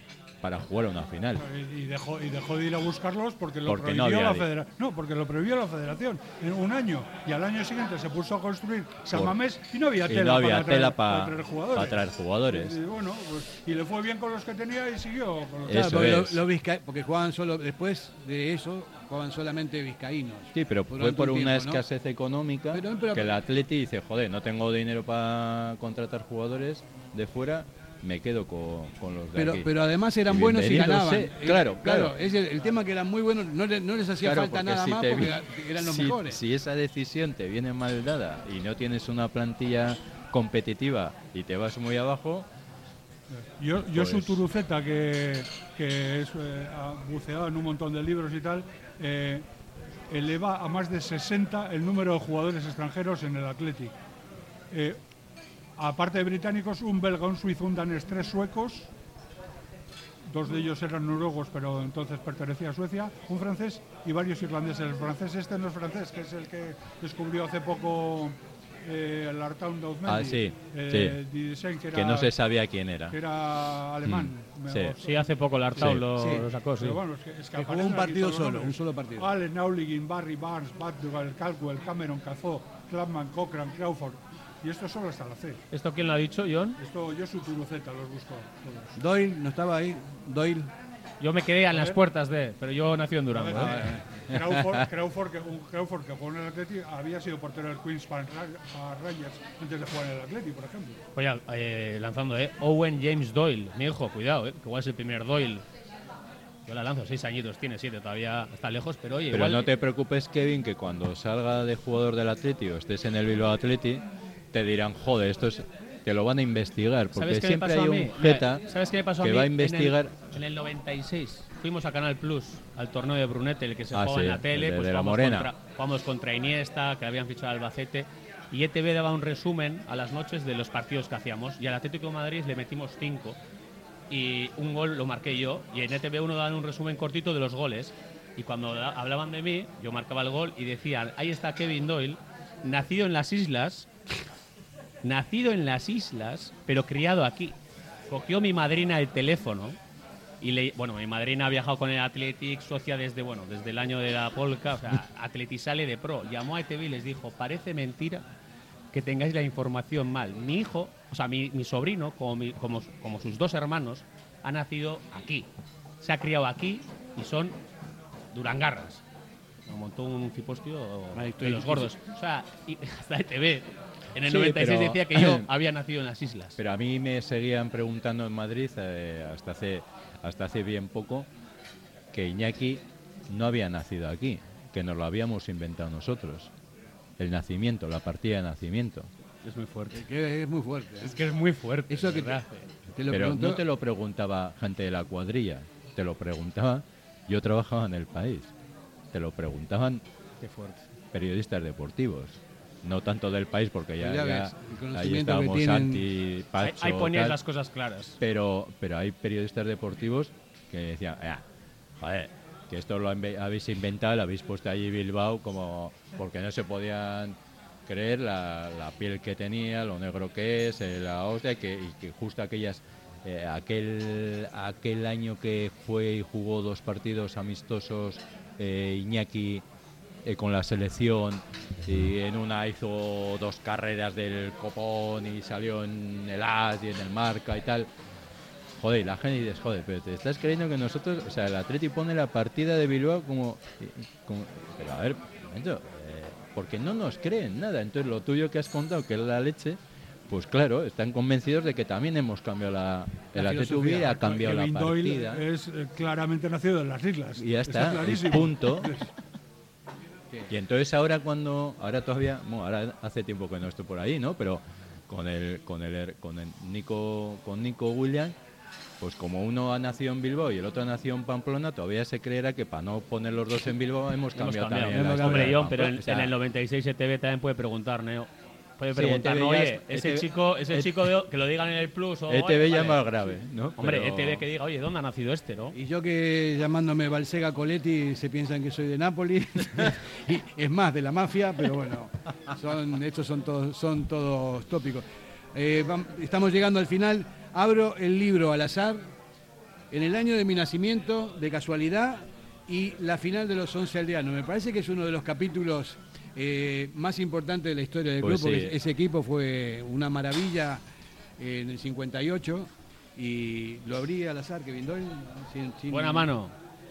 [0.42, 1.38] para jugar a una final.
[1.74, 4.76] Y dejó, y dejó de ir a buscarlos porque lo Porque prohibió la federación.
[4.78, 7.02] No, porque lo prohibió la federación en un año.
[7.26, 10.34] Y al año siguiente se puso a construir Samamés y no había Y tela, no
[10.34, 11.76] había para, traer, tela pa- para traer jugadores.
[11.78, 12.76] para traer jugadores.
[12.76, 15.70] Y, bueno, pues, y le fue bien con los que tenía y siguió con los
[15.72, 20.36] Claro, porque, lo- lo porque jugaban solo, después de eso, jugaban solamente vizcaínos.
[20.54, 21.80] Sí, pero fue por un una tiempo, ¿no?
[21.80, 26.84] escasez económica Pero- pero- que el Atleti dice, joder, no tengo dinero para contratar jugadores
[27.14, 27.66] de fuera,
[28.02, 29.62] me quedo con, con los de Pero, aquí.
[29.64, 31.16] pero además eran buenos y ganaban.
[31.16, 32.16] eh, claro, claro.
[32.18, 34.62] es el, el tema que eran muy buenos, no, le- no les hacía Claro, falta
[34.64, 36.36] nada si más te porque vi- eran los si, mejores.
[36.36, 39.96] Si esa decisión te viene mal dada y no tienes una plantilla
[40.32, 42.44] competitiva y te vas muy abajo,
[43.62, 45.34] Yo, yo su Pues- Turuceta, que,
[45.78, 48.64] que es, eh, ha buceado en un montón de libros y tal,
[49.00, 49.42] eh,
[50.12, 53.92] eleva a más de 60 el número de jugadores extranjeros en el Athletic.
[54.72, 54.96] Eh,
[55.78, 58.84] aparte de británicos, un belga, un suizo, un danés, tres suecos,
[60.34, 64.88] dos de ellos eran noruegos, pero entonces pertenecía a Suecia, un francés y varios irlandeses.
[64.88, 68.30] El francés este no es francés, que es el que descubrió hace poco
[68.88, 70.10] eh, el Artaun d'Auzmendi.
[70.10, 71.26] Ah, sí, eh,
[71.56, 71.68] sí.
[71.68, 73.10] Que, Que era- no se sabía quién era.
[73.10, 74.30] que era alemán.
[74.64, 74.80] Mm, sí.
[74.98, 76.00] Sí, hace poco el Artaud Sí.
[76.00, 76.30] lo, Sí.
[76.42, 76.82] lo sacó, sí.
[76.84, 79.26] Pero bueno, es que, es que Que jugó un partido solo, un solo partido.
[79.28, 84.14] Allen, Nauligin, Barry, Barnes, Baddugal, Caldwell, Cameron, Cazó, Clapman, Cochran, Crawford.
[84.64, 85.54] Y esto solo hasta la C.
[85.74, 86.76] ¿Esto quién lo ha dicho, John?
[86.82, 88.34] Esto yo su Turuceta los busco.
[88.64, 89.04] todos.
[89.04, 89.94] Doyle, ¿no estaba ahí?
[90.28, 90.62] Doyle.
[91.22, 93.58] Yo me quedé en las puertas de, pero yo nací en Durango.
[93.58, 93.82] A ver, ¿eh?
[94.38, 98.06] Crawford, Crawford, que, un Crawford que jugó en el Atleti había sido portero del Queens
[98.06, 100.94] Park Ra- Rangers antes de jugar en el Atleti, por ejemplo.
[101.16, 102.52] Oye, eh, lanzando, ¿eh?
[102.60, 104.54] Owen James Doyle, mi hijo, cuidado, ¿eh?
[104.54, 105.60] Que igual es el primer Doyle.
[106.68, 109.52] Yo la lanzo, seis añitos, tiene siete, todavía está lejos, pero oye, Pero igual...
[109.52, 113.26] no te preocupes, Kevin, que cuando salga de jugador del Atleti o estés en el
[113.26, 114.00] Bilbao Atleti,
[114.54, 115.62] te dirán, joder, esto es,
[116.06, 118.60] te lo van a investigar, porque ¿Sabes qué me siempre hay a un Mira, jeta
[118.70, 119.36] ¿Sabes qué me pasó a que mí?
[119.38, 120.10] va a En el- investigar.
[120.36, 122.44] En el, 96 fuimos a Canal Plus,
[122.76, 124.66] al torneo de Brunete, el que se Ah, jugaba sí, en la tele.
[124.68, 125.38] el de- pues de la Morena.
[125.38, 128.06] Contra, jugamos contra Iniesta, que habían fichado al Albacete.
[128.52, 131.54] Y ETV daba un resumen a las noches de los partidos que hacíamos.
[131.62, 133.34] Y al Atlético de Madrid le metimos cinco.
[134.12, 135.62] Y un gol lo marqué yo.
[135.74, 137.94] Y en ETV uno daban un resumen cortito de los goles.
[138.36, 142.18] Y cuando hablaban de mí, yo marcaba el gol y decían, ahí está Kevin Doyle,
[142.66, 143.88] nacido en las islas,
[145.02, 147.54] nacido en las islas, pero criado aquí.
[148.10, 149.72] Cogió mi madrina el teléfono
[150.44, 153.78] y le, bueno, mi madrina ha viajado con el Athletic, socia desde, bueno, desde el
[153.80, 156.24] año de la polka, o sea, Atletisale de pro.
[156.30, 158.22] Llamó a ETV y les dijo, parece mentira
[158.92, 160.34] que tengáis la información mal.
[160.34, 164.04] Mi hijo, o sea, mi, mi sobrino, como, mi- como, como sus dos hermanos,
[164.44, 165.46] ha nacido aquí.
[166.00, 166.80] Se ha criado aquí
[167.20, 167.50] y son
[168.36, 169.02] durangarras.
[169.68, 171.04] Me montó un cipostio
[171.40, 171.98] de los gordos.
[172.16, 173.62] O sea, y hasta ETV.
[174.16, 176.54] En el Sí, 96 pero- decía que yo había nacido en las islas.
[176.56, 179.82] Pero a mí me seguían preguntando en Madrid, eh, hasta, hace,
[180.24, 181.26] hasta hace bien poco,
[182.12, 182.80] que Iñaki
[183.30, 184.40] no había nacido aquí,
[184.72, 186.50] que nos lo habíamos inventado nosotros.
[187.20, 189.04] El nacimiento, la partida de nacimiento.
[189.46, 190.04] Es muy fuerte.
[190.08, 190.96] Que es muy fuerte.
[190.96, 191.02] ¿eh?
[191.04, 191.94] Es que es muy fuerte.
[191.94, 192.44] Eso que te, ¿verdad?
[192.96, 195.60] te lo Pero preguntó- no te lo preguntaba gente de la cuadrilla,
[195.96, 196.84] te lo preguntaba,
[197.28, 198.42] yo trabajaba en el país,
[199.12, 200.02] te lo preguntaban
[200.40, 200.82] Qué fuerte.
[201.12, 202.30] periodistas deportivos.
[202.84, 205.58] No tanto del país, porque ya, Pues ya ya ves, el ahí conocimiento que estábamos
[205.58, 205.76] tienen.
[205.78, 207.30] Santi, Ahí, Pacho, ahí ponías tal.
[207.30, 208.16] las cosas claras.
[208.20, 210.32] pero pero hay periodistas deportivos
[210.70, 211.40] que decían "Ah,
[212.00, 212.30] joder
[212.70, 217.36] que esto lo habéis inventado lo habéis puesto allí Bilbao como porque no se podían
[217.88, 221.92] creer la, la piel que tenía lo negro que es eh, la hostia que, y
[222.02, 222.82] que justo aquellas
[223.26, 228.20] eh, aquel aquel año que fue y jugó dos partidos amistosos
[228.60, 229.62] eh, Iñaki
[230.26, 231.40] eh, con la selección
[231.88, 236.98] y en una hizo dos carreras del copón y salió en el AS y en
[237.00, 237.86] el marca y tal.
[238.82, 241.56] Joder, y la gente dice, joder, pero te estás creyendo que nosotros, o sea, el
[241.56, 243.58] Atleti pone la partida de Bilbao como...
[244.26, 244.44] como-
[244.78, 247.82] pero a ver, un momento, eh, porque no nos creen nada.
[247.82, 249.78] Entonces lo tuyo que has contado, que es la leche,
[250.30, 253.06] pues claro, están convencidos de que también hemos cambiado la...
[253.34, 255.38] El Atleti hubiera cambiado la partida.
[255.42, 257.42] es eh, claramente nacido en las islas.
[257.42, 257.94] Y ya está,
[258.32, 258.82] punto.
[260.50, 264.20] Y entonces ahora cuando, ahora todavía, bueno, ahora hace tiempo que no estoy por ahí,
[264.20, 264.34] ¿no?
[264.34, 264.62] Pero
[265.08, 268.32] con el, con el, con el Nico, con Nico William,
[269.00, 272.06] pues como uno ha nacido en Bilbao y el otro ha nacido en Pamplona, todavía
[272.06, 274.92] se creerá que para no poner los dos en Bilbao hemos Hemos cambiado cambiado.
[274.92, 275.06] también.
[275.14, 276.00] Hemos Hombre, John, pero en.
[276.00, 278.26] O sea, en el 96 ETV también puede preguntar, Neo.
[278.84, 281.48] Puede Sí, preguntar, ya Oye, es- ese ETV chico, ese ETV chico de- que lo
[281.48, 282.32] digan en el plus o...
[282.34, 282.88] ETV oye, ya vale.
[282.90, 283.74] más grave, ¿no?
[283.78, 285.72] Hombre, Pero- ETV que diga, oye, ¿dónde ha nacido este, no?
[285.76, 289.48] Y yo que llamándome Balsega Coletti se piensan que soy de Nápoles.
[290.28, 292.10] y es más, de la mafia, pero bueno,
[292.62, 295.04] son, estos son todos, son todos tópicos.
[295.56, 295.86] Eh,
[296.22, 297.26] estamos llegando al final.
[297.54, 298.96] Abro el libro al azar.
[299.92, 302.18] En el año de mi nacimiento, de casualidad,
[302.68, 304.34] y la final de los once aldeanos.
[304.34, 305.98] Me parece que es uno de los capítulos
[306.36, 310.80] eh, más importantes de la historia del Pues club, porque ese equipo fue una maravilla
[311.40, 312.68] eh, en el 58
[313.18, 315.06] y lo abrí al azar, Kevin Doyle.
[315.54, 316.50] sin- sin- Buena mano.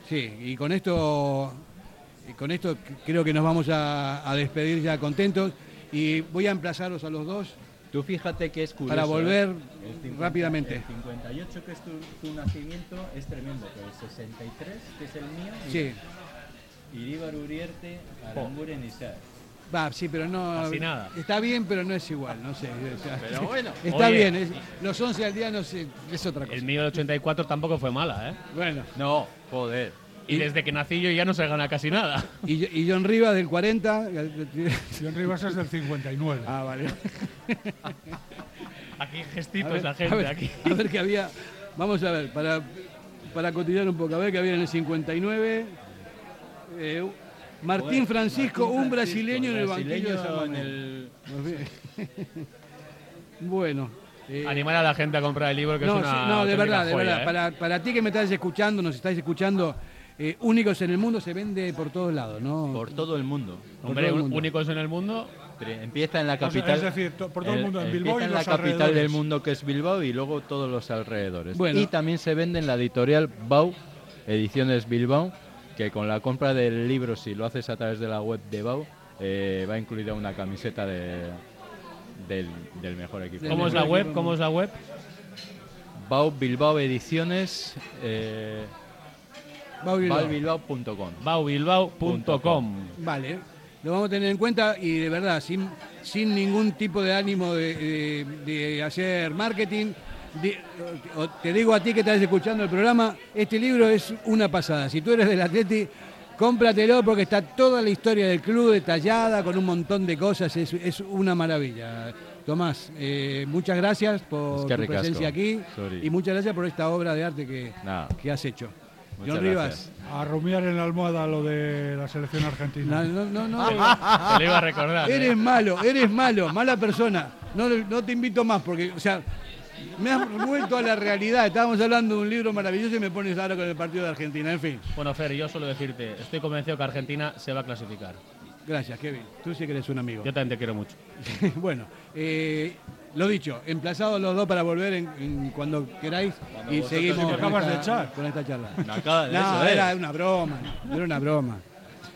[0.09, 1.53] Sí, y con esto,
[2.28, 5.53] y con esto creo que nos vamos a, a despedir ya contentos
[5.93, 7.49] y voy a emplazaros a los dos
[7.93, 8.88] Tú fíjate que es curioso.
[8.97, 9.86] Para volver ¿eh?
[9.90, 10.76] El 50 rápidamente.
[10.76, 11.90] El 58, que es tu,
[12.26, 13.68] tu nacimiento, es tremendo.
[13.74, 14.68] Pero el 63,
[14.99, 15.53] que es el mío.
[15.70, 15.93] Sí.
[16.99, 17.99] Iríbar Urierte,
[18.30, 19.16] Aranguren y Sar.
[19.75, 20.62] Va, sí, pero no.
[20.64, 21.09] Casi nada.
[21.16, 22.68] Está bien, pero no es igual, no sé.
[22.68, 23.70] o sea, Pero bueno.
[23.85, 24.16] Está Oye.
[24.16, 24.51] bien, es-
[24.83, 26.57] los 11 al día no sé, es otra cosa.
[26.57, 28.35] El mío del 84 tampoco fue mala, ¿eh?
[28.55, 28.83] Bueno.
[28.97, 29.93] No, joder.
[30.29, 32.25] Y desde que nací yo ya no se gana casi nada.
[32.47, 34.09] Y, y John Rivas del 40.
[35.01, 36.43] John Rivas es del 59.
[36.47, 36.87] Ah, vale.
[38.99, 40.51] Aquí gestitos A ver, la gente, a ver, aquí.
[40.64, 41.29] A ver qué había.
[41.77, 42.61] Vamos a ver, para,
[43.35, 45.64] para cotizar un poco, a ver qué había en el 59.
[46.79, 47.11] Eh,
[47.63, 51.09] Martín Bueno, Francisco, Martín un Francisco, brasileño en el banquillo de San el-
[53.41, 53.91] bueno.
[54.29, 56.57] eh, Animar a la gente a comprar el libro, que no, es una no, de
[56.57, 57.23] verdad, de joya, verdad.
[57.23, 57.25] ¿eh?
[57.25, 59.75] Para, para ti que me estás escuchando, nos estáis escuchando,
[60.19, 62.71] eh, únicos en el mundo se vende por todos lados, ¿no?
[62.73, 63.59] Por todo el mundo.
[63.81, 64.37] Por Hombre, el mundo.
[64.37, 65.29] únicos en el mundo.
[65.65, 66.75] Empieza en la O sea, capital.
[66.77, 69.09] es decir, por todo el mundo, en Bilbao empieza y en la los capital del
[69.11, 71.57] mundo que es Bilbao y luego todos los alrededores.
[71.57, 71.79] Bueno.
[71.79, 73.73] Y también se vende en la editorial Bau,
[74.27, 75.33] Ediciones Bilbao,
[75.85, 78.62] que con la compra del libro, si lo haces a través de la web de
[78.62, 78.87] Bau,
[79.20, 81.24] eh, va incluida una camiseta de,
[82.28, 82.49] del,
[82.80, 83.49] del mejor equipo.
[83.49, 84.12] ¿Cómo es la web?
[84.12, 84.70] ¿Cómo es la web?
[86.09, 87.74] Bau Bilbao Ediciones.
[88.03, 88.62] Eh,
[89.85, 90.18] Bau Bilbao.
[90.18, 91.11] baubilbao.com.
[91.24, 92.74] baubilbao.com.
[92.99, 93.39] Vale,
[93.83, 95.68] lo vamos a tener en cuenta y de verdad, sin,
[96.03, 99.93] sin ningún tipo de ánimo de, de- de hacer marketing,
[101.43, 104.89] te digo a ti que estás escuchando el programa, este libro es una pasada.
[104.89, 105.87] Si tú eres del Atleti,
[106.37, 110.72] cómpratelo porque está toda la historia del club detallada con un montón de cosas, es,
[110.74, 112.12] es una maravilla.
[112.47, 115.01] Tomás, eh, muchas gracias por Es que tu ricasco.
[115.03, 116.01] presencia aquí Sorry.
[116.05, 117.72] y muchas gracias por esta obra de arte que,
[118.20, 118.68] que has hecho.
[119.18, 119.91] Muchas John gracias.
[120.01, 120.12] Rivas.
[120.12, 123.05] A rumiar en la almohada lo de la selección argentina.
[123.05, 123.68] No, no, no, no.
[124.39, 125.09] Te lo iba a recordar.
[125.09, 125.14] ¿eh?
[125.14, 127.28] Eres malo, eres malo, mala persona.
[127.55, 129.20] No, no te invito más porque, o sea,
[129.99, 131.47] me has vuelto a la realidad.
[131.47, 134.53] Estábamos hablando de un libro maravilloso y me pones ahora con el partido de Argentina.
[134.53, 138.14] En fin, Bueno, Fer, yo suelo decirte, estoy convencido que Argentina se va a clasificar.
[138.66, 139.22] gracias, Kevin.
[139.43, 140.24] Tú sí que eres un amigo.
[140.24, 140.97] Yo también te quiero mucho.
[141.57, 142.74] bueno, eh,
[143.14, 146.35] lo dicho, emplazados los dos para volver en, en cuando queráis
[146.70, 148.12] y vosotros seguimos con acabas esta, de echar.
[148.14, 148.70] con esta charla.
[148.89, 149.72] Acaba de no, eso, ¿eh?
[149.72, 150.59] era una broma,
[150.93, 151.59] era una broma.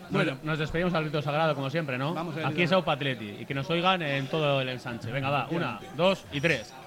[0.09, 2.13] Bueno, Bueno, nos despedimos al grito sagrado, como siempre, ¿no?
[2.13, 5.11] Vamos a Aquí es Aupa Atleti y que nos oigan en todo el ensanche.
[5.11, 6.73] Venga, va, una, dos y tres.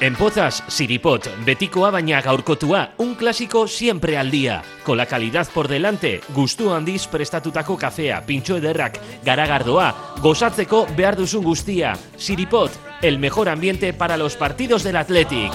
[0.00, 4.62] En Pozas, Siripot, betikoa baina gaurkotua, un clásico siempre al día.
[4.84, 9.88] Con la calidad por delante, gustu handiz prestatutako kafea, pintxo ederrak, garagardoa,
[10.22, 11.96] gozatzeko behar duzun guztia.
[12.16, 12.70] Siripot,
[13.02, 15.50] el mejor ambiente para los partidos del Athletic.